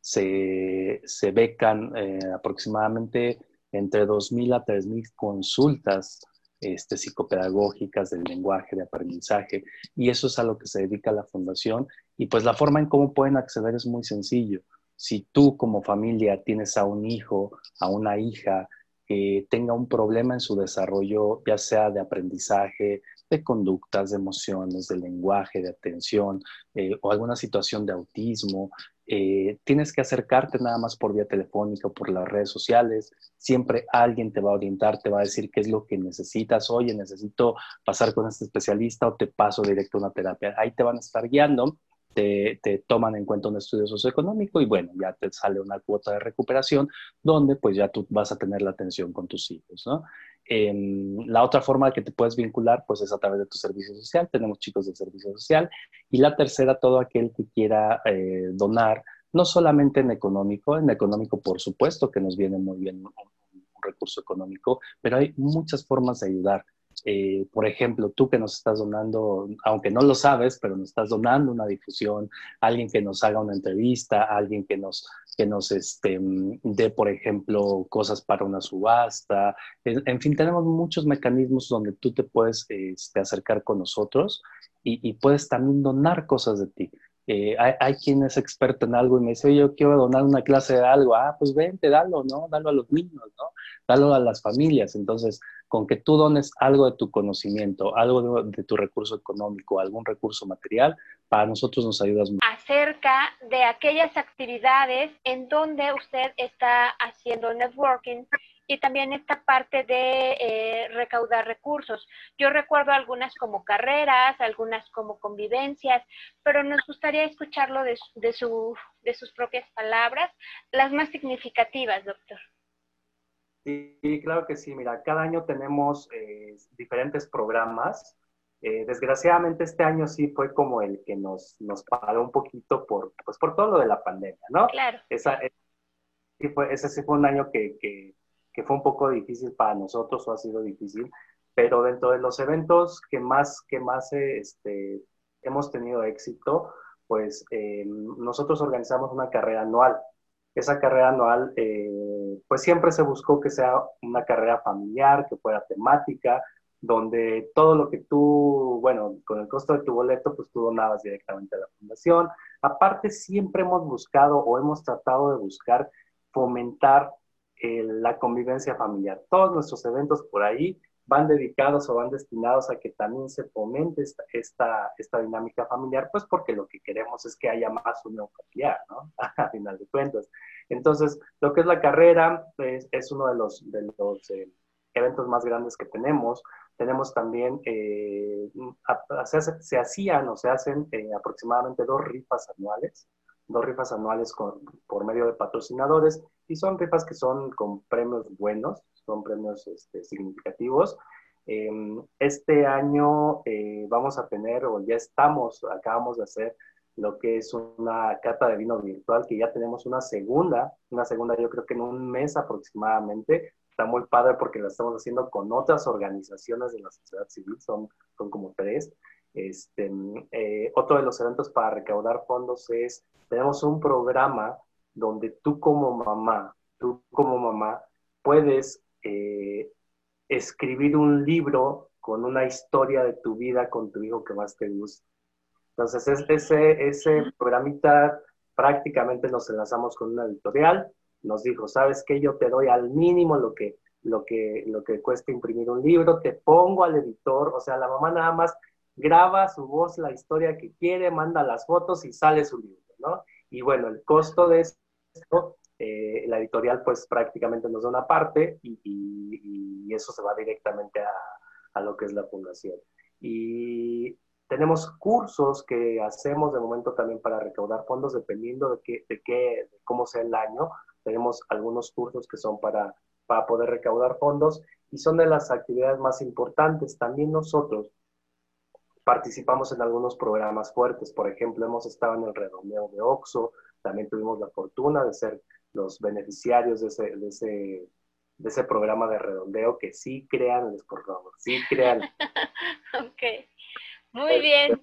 se, 0.00 1.30
becan 1.30 1.92
eh, 1.94 2.18
aproximadamente 2.34 3.38
entre 3.70 4.06
2.000 4.06 4.56
a 4.56 4.64
3.000 4.64 5.12
consultas 5.14 6.20
este, 6.58 6.96
psicopedagógicas 6.96 8.10
del 8.10 8.24
lenguaje, 8.24 8.76
de 8.76 8.84
aprendizaje, 8.84 9.62
y 9.94 10.08
eso 10.08 10.28
es 10.28 10.38
a 10.38 10.42
lo 10.42 10.56
que 10.56 10.66
se 10.66 10.80
dedica 10.82 11.12
la 11.12 11.24
fundación. 11.24 11.86
Y 12.16 12.26
pues 12.26 12.44
la 12.44 12.54
forma 12.54 12.80
en 12.80 12.88
cómo 12.88 13.12
pueden 13.12 13.36
acceder 13.36 13.74
es 13.74 13.84
muy 13.86 14.04
sencillo. 14.04 14.62
Si 14.96 15.28
tú 15.32 15.58
como 15.58 15.82
familia 15.82 16.42
tienes 16.42 16.78
a 16.78 16.84
un 16.84 17.04
hijo, 17.04 17.58
a 17.78 17.90
una 17.90 18.18
hija 18.18 18.68
que 19.06 19.46
tenga 19.50 19.74
un 19.74 19.86
problema 19.86 20.34
en 20.34 20.40
su 20.40 20.56
desarrollo, 20.56 21.42
ya 21.46 21.58
sea 21.58 21.90
de 21.90 22.00
aprendizaje, 22.00 23.02
de 23.30 23.42
conductas, 23.42 24.10
de 24.10 24.16
emociones, 24.16 24.88
de 24.88 24.96
lenguaje, 24.96 25.62
de 25.62 25.70
atención 25.70 26.42
eh, 26.74 26.92
o 27.00 27.12
alguna 27.12 27.36
situación 27.36 27.86
de 27.86 27.92
autismo, 27.92 28.70
eh, 29.06 29.58
tienes 29.64 29.92
que 29.92 30.02
acercarte 30.02 30.58
nada 30.58 30.76
más 30.78 30.96
por 30.96 31.14
vía 31.14 31.26
telefónica 31.26 31.88
o 31.88 31.92
por 31.92 32.10
las 32.10 32.28
redes 32.28 32.50
sociales. 32.50 33.10
Siempre 33.38 33.86
alguien 33.92 34.32
te 34.32 34.40
va 34.40 34.50
a 34.50 34.54
orientar, 34.54 35.00
te 35.00 35.10
va 35.10 35.20
a 35.20 35.24
decir 35.24 35.50
qué 35.50 35.60
es 35.60 35.68
lo 35.68 35.86
que 35.86 35.96
necesitas. 35.96 36.70
Oye, 36.70 36.94
necesito 36.94 37.54
pasar 37.84 38.12
con 38.14 38.28
este 38.28 38.44
especialista 38.44 39.08
o 39.08 39.14
te 39.14 39.26
paso 39.26 39.62
directo 39.62 39.96
a 39.96 40.00
una 40.02 40.10
terapia. 40.10 40.54
Ahí 40.58 40.72
te 40.72 40.82
van 40.82 40.96
a 40.96 41.00
estar 41.00 41.28
guiando 41.28 41.78
te, 42.14 42.84
toman 42.86 43.16
en 43.16 43.24
cuenta 43.24 43.48
un 43.48 43.56
estudio 43.56 43.86
socioeconómico 43.86 44.60
y 44.60 44.66
bueno, 44.66 44.92
ya 45.00 45.12
te 45.12 45.30
sale 45.32 45.60
una 45.60 45.78
cuota 45.80 46.12
de 46.12 46.18
recuperación 46.18 46.88
donde 47.22 47.56
pues 47.56 47.76
ya 47.76 47.88
tú 47.88 48.06
vas 48.10 48.32
a 48.32 48.36
tener 48.36 48.62
la 48.62 48.70
atención 48.70 49.12
con 49.12 49.28
tus 49.28 49.50
hijos, 49.50 49.84
¿no? 49.86 50.02
Em, 50.50 51.26
la 51.26 51.44
otra 51.44 51.60
forma 51.60 51.92
que 51.92 52.00
te 52.00 52.10
puedes 52.10 52.34
vincular 52.34 52.84
pues 52.86 53.02
es 53.02 53.12
a 53.12 53.18
través 53.18 53.40
de 53.40 53.46
tu 53.46 53.58
servicio 53.58 53.94
social, 53.94 54.30
tenemos 54.32 54.58
chicos 54.58 54.86
de 54.86 54.96
servicio 54.96 55.30
social 55.32 55.68
y 56.10 56.18
la 56.18 56.34
tercera, 56.36 56.80
todo 56.80 57.00
aquel 57.00 57.32
que 57.36 57.44
quiera 57.54 58.00
eh, 58.06 58.48
donar, 58.54 59.04
no 59.34 59.44
solamente 59.44 60.00
en 60.00 60.10
económico, 60.10 60.78
en 60.78 60.88
económico 60.88 61.38
por 61.38 61.60
supuesto 61.60 62.10
que 62.10 62.20
nos 62.20 62.34
viene 62.36 62.56
muy 62.56 62.78
bien 62.78 63.04
un 63.04 63.82
recurso 63.82 64.22
económico, 64.22 64.80
pero 65.02 65.18
hay 65.18 65.34
muchas 65.36 65.86
formas 65.86 66.20
de 66.20 66.28
ayudar. 66.28 66.64
Eh, 67.04 67.46
por 67.52 67.66
ejemplo, 67.66 68.10
tú 68.10 68.28
que 68.28 68.38
nos 68.38 68.54
estás 68.54 68.78
donando, 68.78 69.48
aunque 69.64 69.90
no 69.90 70.00
lo 70.00 70.14
sabes, 70.14 70.58
pero 70.60 70.76
nos 70.76 70.88
estás 70.88 71.08
donando 71.08 71.52
una 71.52 71.66
difusión, 71.66 72.28
alguien 72.60 72.90
que 72.90 73.02
nos 73.02 73.22
haga 73.22 73.40
una 73.40 73.54
entrevista, 73.54 74.24
alguien 74.24 74.64
que 74.66 74.76
nos, 74.76 75.08
que 75.36 75.46
nos 75.46 75.70
este, 75.70 76.18
dé, 76.62 76.90
por 76.90 77.08
ejemplo, 77.08 77.86
cosas 77.88 78.20
para 78.20 78.44
una 78.44 78.60
subasta. 78.60 79.56
En, 79.84 80.20
fin, 80.20 80.36
tenemos 80.36 80.64
muchos 80.64 81.06
mecanismos 81.06 81.68
donde 81.68 81.92
tú 81.92 82.12
te 82.12 82.24
puedes 82.24 82.66
este, 82.68 83.20
acercar 83.20 83.62
con 83.62 83.78
nosotros 83.78 84.42
y, 84.82 85.08
y, 85.08 85.14
puedes 85.14 85.48
también 85.48 85.82
donar 85.82 86.26
cosas 86.26 86.60
de 86.60 86.66
ti. 86.68 86.90
Eh, 87.30 87.54
hay, 87.58 87.74
hay, 87.78 87.94
quien 87.96 88.22
es 88.22 88.38
experto 88.38 88.86
en 88.86 88.94
algo 88.94 89.18
y 89.18 89.20
me 89.22 89.30
dice, 89.30 89.54
yo 89.54 89.74
quiero 89.74 89.98
donar 89.98 90.24
una 90.24 90.40
clase 90.40 90.74
de 90.78 90.84
algo. 90.84 91.14
Ah, 91.14 91.36
pues 91.38 91.54
vente, 91.54 91.90
dalo, 91.90 92.24
¿no? 92.24 92.48
Dalo 92.50 92.70
a 92.70 92.72
los 92.72 92.90
niños, 92.90 93.22
¿no? 93.36 93.44
Dalo 93.86 94.14
a 94.14 94.18
las 94.18 94.40
familias. 94.40 94.94
Entonces, 94.94 95.38
con 95.68 95.86
que 95.86 95.96
tú 95.96 96.16
dones 96.16 96.50
algo 96.58 96.90
de 96.90 96.96
tu 96.96 97.10
conocimiento, 97.10 97.96
algo 97.96 98.42
de, 98.42 98.64
tu 98.64 98.76
recurso 98.76 99.16
económico, 99.16 99.78
algún 99.78 100.04
recurso 100.04 100.46
material, 100.46 100.96
para 101.28 101.46
nosotros 101.46 101.84
nos 101.84 102.00
ayudas 102.00 102.30
mucho. 102.30 102.40
Acerca 102.50 103.36
de 103.50 103.64
aquellas 103.64 104.16
actividades 104.16 105.12
en 105.24 105.48
donde 105.48 105.92
usted 105.92 106.32
está 106.36 106.88
haciendo 106.88 107.52
networking 107.52 108.24
y 108.66 108.78
también 108.78 109.12
esta 109.12 109.42
parte 109.44 109.84
de 109.84 110.36
eh, 110.40 110.88
recaudar 110.88 111.46
recursos. 111.46 112.06
Yo 112.36 112.50
recuerdo 112.50 112.92
algunas 112.92 113.34
como 113.34 113.64
carreras, 113.64 114.38
algunas 114.40 114.88
como 114.90 115.18
convivencias, 115.18 116.02
pero 116.42 116.62
nos 116.62 116.80
gustaría 116.86 117.24
escucharlo 117.24 117.82
de, 117.82 117.98
de, 118.14 118.32
su, 118.32 118.74
de 119.02 119.14
sus 119.14 119.32
propias 119.32 119.68
palabras, 119.70 120.30
las 120.70 120.92
más 120.92 121.08
significativas, 121.10 122.04
doctor. 122.04 122.38
Sí, 123.64 124.20
claro 124.22 124.46
que 124.46 124.56
sí. 124.56 124.74
Mira, 124.74 125.02
cada 125.02 125.22
año 125.22 125.44
tenemos 125.44 126.08
eh, 126.12 126.56
diferentes 126.76 127.26
programas. 127.28 128.16
Eh, 128.60 128.84
desgraciadamente 128.86 129.64
este 129.64 129.84
año 129.84 130.06
sí 130.06 130.28
fue 130.28 130.52
como 130.52 130.82
el 130.82 131.02
que 131.04 131.16
nos, 131.16 131.56
nos 131.60 131.84
paró 131.84 132.22
un 132.22 132.32
poquito 132.32 132.86
por, 132.86 133.12
pues 133.24 133.38
por 133.38 133.54
todo 133.54 133.72
lo 133.72 133.78
de 133.78 133.86
la 133.86 134.02
pandemia, 134.02 134.46
¿no? 134.48 134.66
Claro. 134.66 134.98
Esa, 135.08 135.38
sí 136.40 136.48
fue, 136.48 136.72
ese 136.72 136.88
sí 136.88 137.02
fue 137.02 137.18
un 137.18 137.26
año 137.26 137.50
que, 137.52 137.76
que, 137.78 138.14
que, 138.52 138.62
fue 138.64 138.76
un 138.76 138.82
poco 138.82 139.10
difícil 139.10 139.52
para 139.52 139.74
nosotros 139.74 140.26
o 140.26 140.32
ha 140.32 140.38
sido 140.38 140.62
difícil, 140.62 141.08
pero 141.54 141.82
dentro 141.82 142.10
de 142.10 142.18
los 142.18 142.40
eventos 142.40 143.00
que 143.10 143.20
más, 143.20 143.60
que 143.68 143.78
más 143.78 144.12
este, 144.12 145.02
hemos 145.42 145.70
tenido 145.70 146.02
éxito, 146.02 146.72
pues 147.06 147.44
eh, 147.50 147.84
nosotros 147.86 148.60
organizamos 148.60 149.12
una 149.12 149.30
carrera 149.30 149.62
anual 149.62 149.96
esa 150.58 150.78
carrera 150.80 151.10
anual, 151.10 151.52
eh, 151.56 152.40
pues 152.48 152.62
siempre 152.62 152.92
se 152.92 153.02
buscó 153.02 153.40
que 153.40 153.50
sea 153.50 153.74
una 154.02 154.24
carrera 154.24 154.60
familiar, 154.60 155.26
que 155.28 155.36
fuera 155.36 155.64
temática, 155.68 156.42
donde 156.80 157.50
todo 157.54 157.74
lo 157.74 157.90
que 157.90 157.98
tú, 157.98 158.78
bueno, 158.80 159.16
con 159.24 159.40
el 159.40 159.48
costo 159.48 159.72
de 159.74 159.84
tu 159.84 159.94
boleto, 159.94 160.34
pues 160.36 160.48
tú 160.50 160.62
donabas 160.62 161.02
directamente 161.02 161.56
a 161.56 161.60
la 161.60 161.66
fundación. 161.78 162.28
Aparte, 162.62 163.10
siempre 163.10 163.62
hemos 163.62 163.84
buscado 163.84 164.38
o 164.38 164.58
hemos 164.58 164.82
tratado 164.84 165.32
de 165.32 165.38
buscar 165.38 165.90
fomentar 166.32 167.12
eh, 167.60 167.82
la 167.84 168.18
convivencia 168.18 168.76
familiar. 168.76 169.20
Todos 169.28 169.52
nuestros 169.52 169.84
eventos 169.84 170.22
por 170.30 170.42
ahí 170.42 170.80
van 171.08 171.26
dedicados 171.26 171.88
o 171.88 171.94
van 171.94 172.10
destinados 172.10 172.70
a 172.70 172.78
que 172.78 172.90
también 172.90 173.30
se 173.30 173.44
fomente 173.44 174.02
esta, 174.02 174.22
esta, 174.32 174.92
esta, 174.98 175.20
dinámica 175.20 175.66
familiar, 175.66 176.10
pues 176.12 176.24
porque 176.26 176.52
lo 176.52 176.66
que 176.66 176.80
queremos 176.80 177.24
es 177.24 177.34
que 177.34 177.48
haya 177.48 177.70
más 177.70 178.04
unión 178.04 178.28
familiar, 178.28 178.78
¿no? 178.90 179.10
a 179.36 179.48
final 179.48 179.78
de 179.78 179.86
cuentas. 179.86 180.28
Entonces, 180.68 181.18
lo 181.40 181.54
que 181.54 181.60
es 181.60 181.66
la 181.66 181.80
carrera 181.80 182.44
pues, 182.56 182.88
es 182.92 183.10
uno 183.10 183.26
de 183.28 183.36
los, 183.36 183.70
de 183.70 183.88
los 183.96 184.30
eh, 184.30 184.52
eventos 184.92 185.26
más 185.26 185.44
grandes 185.46 185.78
que 185.78 185.86
tenemos. 185.86 186.42
Tenemos 186.76 187.14
también, 187.14 187.58
eh, 187.64 188.50
se, 189.24 189.40
se, 189.40 189.78
hacían 189.78 190.28
o 190.28 190.36
se 190.36 190.50
hacen 190.50 190.88
eh, 190.92 191.08
aproximadamente 191.16 191.86
dos 191.86 192.02
rifas 192.04 192.50
anuales, 192.56 193.08
dos 193.46 193.64
rifas 193.64 193.92
anuales 193.92 194.30
con, 194.34 194.60
por 194.86 195.06
medio 195.06 195.24
de 195.24 195.32
patrocinadores 195.32 196.22
y 196.46 196.54
son 196.54 196.78
rifas 196.78 197.06
que 197.06 197.14
son 197.14 197.50
con 197.50 197.80
premios 197.84 198.26
buenos, 198.36 198.82
son 199.08 199.22
premios 199.22 199.66
este, 199.66 200.04
significativos. 200.04 200.98
Em, 201.46 202.02
este 202.18 202.66
año 202.66 203.40
eh, 203.46 203.86
vamos 203.88 204.18
a 204.18 204.28
tener, 204.28 204.66
o 204.66 204.84
ya 204.84 204.96
estamos, 204.96 205.64
acabamos 205.64 206.18
de 206.18 206.24
hacer 206.24 206.56
lo 206.96 207.18
que 207.18 207.38
es 207.38 207.54
una 207.54 208.18
cata 208.22 208.48
de 208.48 208.56
vino 208.56 208.78
virtual, 208.80 209.24
que 209.26 209.38
ya 209.38 209.50
tenemos 209.50 209.86
una 209.86 210.02
segunda, 210.02 210.74
una 210.90 211.06
segunda 211.06 211.34
yo 211.38 211.48
creo 211.48 211.64
que 211.64 211.72
en 211.72 211.80
un 211.80 212.10
mes 212.10 212.36
aproximadamente. 212.36 213.54
Está 213.70 213.86
muy 213.86 214.04
padre 214.06 214.34
porque 214.34 214.58
la 214.58 214.68
estamos 214.68 214.94
haciendo 214.96 215.30
con 215.30 215.50
otras 215.52 215.86
organizaciones 215.86 216.72
de 216.72 216.80
la 216.80 216.90
sociedad 216.90 217.28
civil, 217.28 217.58
son, 217.60 217.88
son 218.18 218.28
como 218.28 218.52
tres. 218.56 218.92
Este, 219.32 219.90
eh, 220.32 220.72
otro 220.74 220.96
de 220.96 221.04
los 221.04 221.18
eventos 221.20 221.48
para 221.48 221.70
recaudar 221.70 222.24
fondos 222.26 222.68
es, 222.70 223.04
tenemos 223.28 223.62
un 223.62 223.80
programa 223.80 224.58
donde 224.92 225.30
tú 225.30 225.60
como 225.60 225.96
mamá, 225.96 226.54
tú 226.78 227.02
como 227.12 227.38
mamá, 227.38 227.80
puedes 228.22 228.82
eh, 229.08 229.72
escribir 230.28 230.96
un 230.96 231.24
libro 231.24 231.90
con 232.00 232.24
una 232.24 232.44
historia 232.44 233.02
de 233.02 233.14
tu 233.14 233.36
vida 233.36 233.68
con 233.68 233.90
tu 233.90 234.02
hijo 234.02 234.24
que 234.24 234.34
más 234.34 234.56
te 234.56 234.68
gusta. 234.68 235.04
Entonces, 235.70 236.24
ese, 236.28 236.88
ese 236.88 237.32
programita 237.38 238.20
prácticamente 238.54 239.28
nos 239.28 239.48
enlazamos 239.50 239.94
con 239.94 240.12
una 240.12 240.26
editorial, 240.26 240.90
nos 241.22 241.42
dijo, 241.42 241.68
¿sabes 241.68 242.04
qué? 242.06 242.20
Yo 242.20 242.36
te 242.36 242.48
doy 242.48 242.68
al 242.68 242.90
mínimo 242.90 243.36
lo 243.36 243.54
que, 243.54 243.78
lo 244.02 244.24
que, 244.24 244.64
lo 244.66 244.82
que 244.82 245.00
cuesta 245.00 245.30
imprimir 245.30 245.70
un 245.70 245.82
libro, 245.82 246.20
te 246.20 246.32
pongo 246.32 246.84
al 246.84 246.96
editor, 246.96 247.52
o 247.54 247.60
sea, 247.60 247.76
la 247.76 247.88
mamá 247.88 248.10
nada 248.10 248.32
más 248.32 248.54
graba 248.96 249.48
su 249.48 249.66
voz, 249.66 249.98
la 249.98 250.12
historia 250.12 250.58
que 250.58 250.72
quiere, 250.72 251.10
manda 251.10 251.42
las 251.42 251.66
fotos 251.66 252.04
y 252.04 252.12
sale 252.12 252.44
su 252.44 252.58
libro, 252.58 252.94
¿no? 252.98 253.22
Y 253.50 253.62
bueno, 253.62 253.88
el 253.88 254.02
costo 254.02 254.48
de 254.48 254.60
esto 254.60 255.57
eh, 255.78 256.24
la 256.26 256.38
editorial 256.38 256.82
pues 256.82 257.06
prácticamente 257.06 257.68
nos 257.68 257.84
da 257.84 257.88
una 257.88 258.06
parte 258.06 258.58
y, 258.62 258.76
eso 259.94 260.12
se 260.12 260.22
va 260.22 260.34
directamente 260.34 261.00
a, 261.00 261.10
a, 261.72 261.80
lo 261.80 261.96
que 261.96 262.04
es 262.04 262.12
la 262.12 262.22
fundación. 262.24 262.76
Y 263.20 264.16
tenemos 264.46 264.92
cursos 264.98 265.64
que 265.64 266.00
hacemos 266.02 266.52
de 266.52 266.60
momento 266.60 266.92
también 266.92 267.20
para 267.20 267.40
recaudar 267.40 267.84
fondos 267.86 268.12
dependiendo 268.12 268.76
de, 268.76 268.80
qué, 268.84 269.04
de, 269.08 269.22
qué, 269.24 269.68
de 269.70 269.78
cómo 269.84 270.06
sea 270.06 270.22
el 270.22 270.34
año. 270.34 270.70
Tenemos 271.02 271.42
algunos 271.48 271.90
cursos 271.90 272.28
que 272.28 272.36
son 272.36 272.60
para, 272.60 272.94
para 273.26 273.46
poder 273.46 273.70
recaudar 273.70 274.18
fondos 274.18 274.62
y 274.90 274.98
son 274.98 275.16
de 275.16 275.26
las 275.26 275.50
actividades 275.50 275.98
más 275.98 276.20
importantes. 276.20 276.98
También 276.98 277.32
nosotros 277.32 277.90
participamos 279.04 279.72
en 279.72 279.82
algunos 279.82 280.16
programas 280.16 280.72
fuertes. 280.74 281.12
Por 281.12 281.28
ejemplo, 281.28 281.64
hemos 281.64 281.86
estado 281.86 282.14
en 282.14 282.24
el 282.24 282.34
redondeo 282.34 282.88
de 282.88 283.00
OXO, 283.00 283.52
también 283.82 284.08
tuvimos 284.08 284.38
la 284.38 284.48
fortuna 284.48 285.04
de 285.04 285.14
ser 285.14 285.42
los 285.72 286.00
beneficiarios 286.00 286.80
de 286.80 286.88
ese, 286.88 287.16
de 287.16 287.28
ese, 287.28 287.88
de 288.38 288.48
ese 288.48 288.64
programa 288.64 289.08
de 289.08 289.18
redondeo, 289.18 289.78
que 289.78 289.92
sí 289.92 290.26
crean, 290.28 290.76
por 290.88 291.04
favor, 291.04 291.32
sí 291.38 291.60
crean. 291.68 292.02
ok, 293.00 293.22
muy 294.12 294.40
bien. 294.40 294.82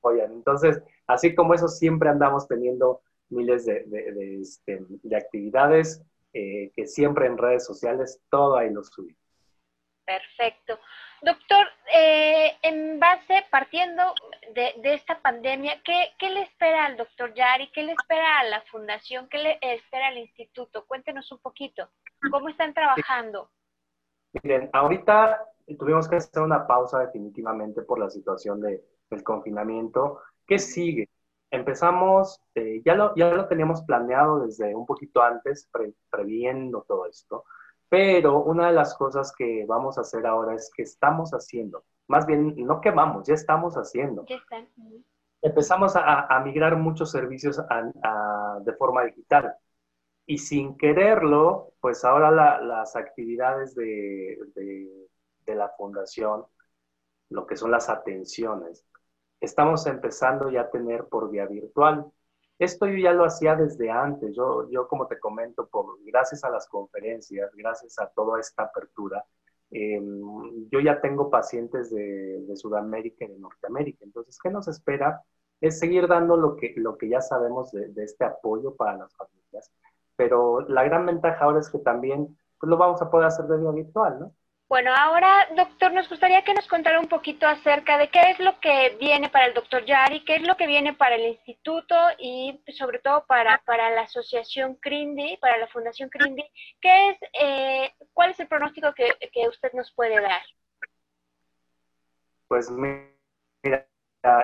Oigan, 0.00 0.32
entonces, 0.32 0.82
así 1.06 1.34
como 1.34 1.54
eso, 1.54 1.68
siempre 1.68 2.08
andamos 2.08 2.46
teniendo 2.46 3.00
miles 3.30 3.64
de, 3.64 3.84
de, 3.84 4.40
este, 4.40 4.84
actividades 5.16 6.02
eh, 6.32 6.72
que 6.74 6.86
siempre 6.86 7.26
en 7.26 7.38
redes 7.38 7.64
sociales, 7.64 8.20
todo 8.28 8.56
ahí 8.56 8.70
lo 8.70 8.82
subimos. 8.82 9.18
Perfecto. 10.04 10.78
Doctor, 11.24 11.66
eh, 11.90 12.52
en 12.60 13.00
base, 13.00 13.46
partiendo 13.50 14.02
de, 14.54 14.74
esta 14.92 15.22
pandemia, 15.22 15.80
¿qué, 15.82 16.30
le 16.30 16.42
espera 16.42 16.84
al 16.84 16.98
doctor 16.98 17.32
Yari? 17.32 17.70
¿Qué 17.72 17.82
le 17.82 17.92
espera 17.92 18.40
a 18.40 18.44
la 18.44 18.60
fundación? 18.70 19.26
¿Qué 19.30 19.38
le 19.38 19.58
espera 19.62 20.08
al 20.08 20.18
instituto? 20.18 20.84
Cuéntenos 20.86 21.32
un 21.32 21.38
poquito. 21.38 21.88
¿Cómo 22.30 22.50
están 22.50 22.74
trabajando? 22.74 23.48
Miren, 24.42 24.68
ahorita 24.74 25.46
tuvimos 25.78 26.08
que 26.08 26.16
hacer 26.16 26.42
una 26.42 26.66
pausa 26.66 26.98
definitivamente 26.98 27.80
por 27.80 27.98
la 27.98 28.10
situación 28.10 28.60
de, 28.60 28.84
del 29.08 29.22
confinamiento. 29.22 30.20
¿Qué 30.46 30.58
sigue? 30.58 31.08
Empezamos, 31.50 32.38
eh, 32.54 32.82
ya, 32.84 32.94
lo, 32.96 33.14
ya 33.14 33.30
lo 33.30 33.48
teníamos 33.48 33.80
planeado 33.84 34.44
desde 34.44 34.74
un 34.74 34.84
poquito 34.84 35.22
antes, 35.22 35.70
previendo 36.10 36.84
todo 36.86 37.06
esto 37.06 37.46
pero 37.88 38.42
una 38.42 38.68
de 38.68 38.72
las 38.72 38.94
cosas 38.96 39.32
que 39.36 39.64
vamos 39.66 39.98
a 39.98 40.02
hacer 40.02 40.26
ahora 40.26 40.54
es 40.54 40.70
que 40.74 40.82
estamos 40.82 41.30
haciendo, 41.30 41.84
más 42.08 42.26
bien 42.26 42.54
no 42.56 42.80
que 42.80 42.90
vamos, 42.90 43.26
ya 43.26 43.34
estamos 43.34 43.74
haciendo. 43.74 44.24
Ya 44.26 44.36
están. 44.36 44.68
Empezamos 45.42 45.94
a, 45.94 46.40
migrar 46.42 46.76
muchos 46.76 47.10
servicios 47.10 47.58
de 47.58 48.72
forma 48.74 49.04
digital. 49.04 49.54
Y 50.26 50.38
sin 50.38 50.78
quererlo, 50.78 51.74
pues 51.80 52.02
ahora 52.02 52.30
las 52.62 52.96
actividades 52.96 53.74
de, 53.74 54.38
de 54.54 55.54
la 55.54 55.68
fundación, 55.76 56.46
lo 57.28 57.46
que 57.46 57.56
son 57.56 57.70
las 57.70 57.90
atenciones, 57.90 58.86
estamos 59.40 59.86
empezando 59.86 60.50
ya 60.50 60.62
a 60.62 60.70
tener 60.70 61.08
por 61.08 61.30
vía 61.30 61.46
virtual. 61.46 62.06
Esto 62.64 62.86
yo 62.86 62.96
ya 62.96 63.12
lo 63.12 63.24
hacía 63.24 63.54
desde 63.56 63.90
antes. 63.90 64.34
Yo, 64.34 64.70
yo 64.70 64.88
como 64.88 65.06
te 65.06 65.18
comento, 65.18 65.68
gracias 66.04 66.44
a 66.44 66.50
las 66.50 66.66
conferencias, 66.66 67.54
gracias 67.54 67.98
a 67.98 68.06
toda 68.08 68.40
esta 68.40 68.64
apertura, 68.64 69.24
em, 69.70 70.68
yo 70.70 70.80
ya 70.80 71.00
tengo 71.00 71.28
pacientes 71.30 71.90
de, 71.90 72.56
Sudamérica 72.56 73.24
y 73.24 73.28
de 73.28 73.38
Norteamérica. 73.38 74.04
Entonces, 74.04 74.38
¿qué 74.42 74.50
nos 74.50 74.68
espera? 74.68 75.22
Es 75.60 75.78
seguir 75.78 76.08
dando 76.08 76.36
lo 76.36 76.56
que, 76.56 76.72
lo 76.76 76.96
que 76.96 77.08
ya 77.08 77.20
sabemos 77.20 77.70
de, 77.72 77.88
de 77.88 78.04
este 78.04 78.24
apoyo 78.24 78.74
para 78.74 78.96
las 78.96 79.14
familias. 79.16 79.70
Pero 80.16 80.60
la 80.62 80.84
gran 80.84 81.04
ventaja 81.04 81.44
ahora 81.44 81.60
es 81.60 81.68
que 81.68 81.78
también 81.78 82.36
pues, 82.58 82.70
lo 82.70 82.78
vamos 82.78 83.02
a 83.02 83.10
poder 83.10 83.26
hacer 83.26 83.46
de 83.46 83.58
vía 83.58 83.72
virtual, 83.72 84.20
¿no? 84.20 84.34
Bueno, 84.74 84.90
ahora, 84.92 85.46
doctor, 85.56 85.92
nos 85.92 86.08
gustaría 86.08 86.42
que 86.42 86.52
nos 86.52 86.66
contara 86.66 86.98
un 86.98 87.06
poquito 87.06 87.46
acerca 87.46 87.96
de 87.96 88.08
qué 88.10 88.32
es 88.32 88.40
lo 88.40 88.58
que 88.58 88.96
viene 88.98 89.30
para 89.30 89.46
el 89.46 89.54
doctor 89.54 89.84
Yari, 89.84 90.24
qué 90.24 90.34
es 90.34 90.42
lo 90.42 90.56
que 90.56 90.66
viene 90.66 90.94
para 90.94 91.14
el 91.14 91.28
instituto 91.28 91.94
y 92.18 92.60
sobre 92.76 92.98
todo 92.98 93.24
para, 93.24 93.62
para 93.64 93.90
la 93.90 94.00
asociación 94.00 94.74
CRINDI, 94.74 95.36
para 95.36 95.58
la 95.58 95.68
Fundación 95.68 96.08
CRINDI. 96.08 96.42
¿Qué 96.80 97.10
es, 97.10 97.18
eh, 97.40 97.92
¿Cuál 98.12 98.30
es 98.30 98.40
el 98.40 98.48
pronóstico 98.48 98.92
que, 98.94 99.48
usted 99.48 99.72
nos 99.74 99.92
puede 99.92 100.20
dar? 100.20 100.42
Pues 102.48 102.68
mira, 102.68 103.86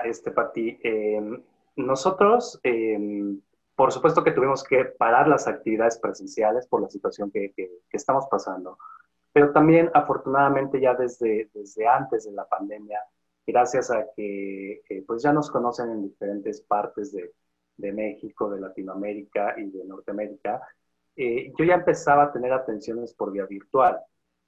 este, 0.05 0.31
Pati, 0.31 0.79
em, 0.81 1.43
nosotros, 1.75 2.57
em, 2.63 3.41
por 3.75 3.91
supuesto 3.91 4.23
que 4.23 4.31
tuvimos 4.31 4.63
que 4.63 4.85
parar 4.85 5.27
las 5.27 5.45
actividades 5.45 5.99
presenciales 5.99 6.67
por 6.67 6.81
la 6.81 6.87
situación 6.87 7.29
que, 7.31 7.51
que 7.53 7.69
estamos 7.91 8.27
pasando 8.31 8.77
pero 9.33 9.51
también 9.51 9.89
afortunadamente 9.93 10.79
ya 10.79 10.93
desde, 10.93 11.49
desde 11.53 11.87
antes 11.87 12.25
de 12.25 12.31
la 12.33 12.45
pandemia, 12.47 12.99
gracias 13.45 13.91
a 13.91 14.05
que 14.15 14.81
eh, 14.89 15.03
pues 15.07 15.23
ya 15.23 15.31
nos 15.31 15.49
conocen 15.49 15.89
en 15.89 16.03
diferentes 16.03 16.61
partes 16.61 17.11
de, 17.11 17.33
de, 17.77 17.91
México, 17.93 18.49
de 18.49 18.61
Latinoamérica 18.61 19.55
y 19.57 19.69
de 19.71 19.85
Norteamérica, 19.85 20.61
eh, 21.15 21.51
yo 21.57 21.65
ya 21.65 21.75
empezaba 21.75 22.23
a 22.23 22.31
tener 22.31 22.51
atenciones 22.53 23.13
por 23.13 23.31
vía 23.31 23.45
virtual. 23.45 23.99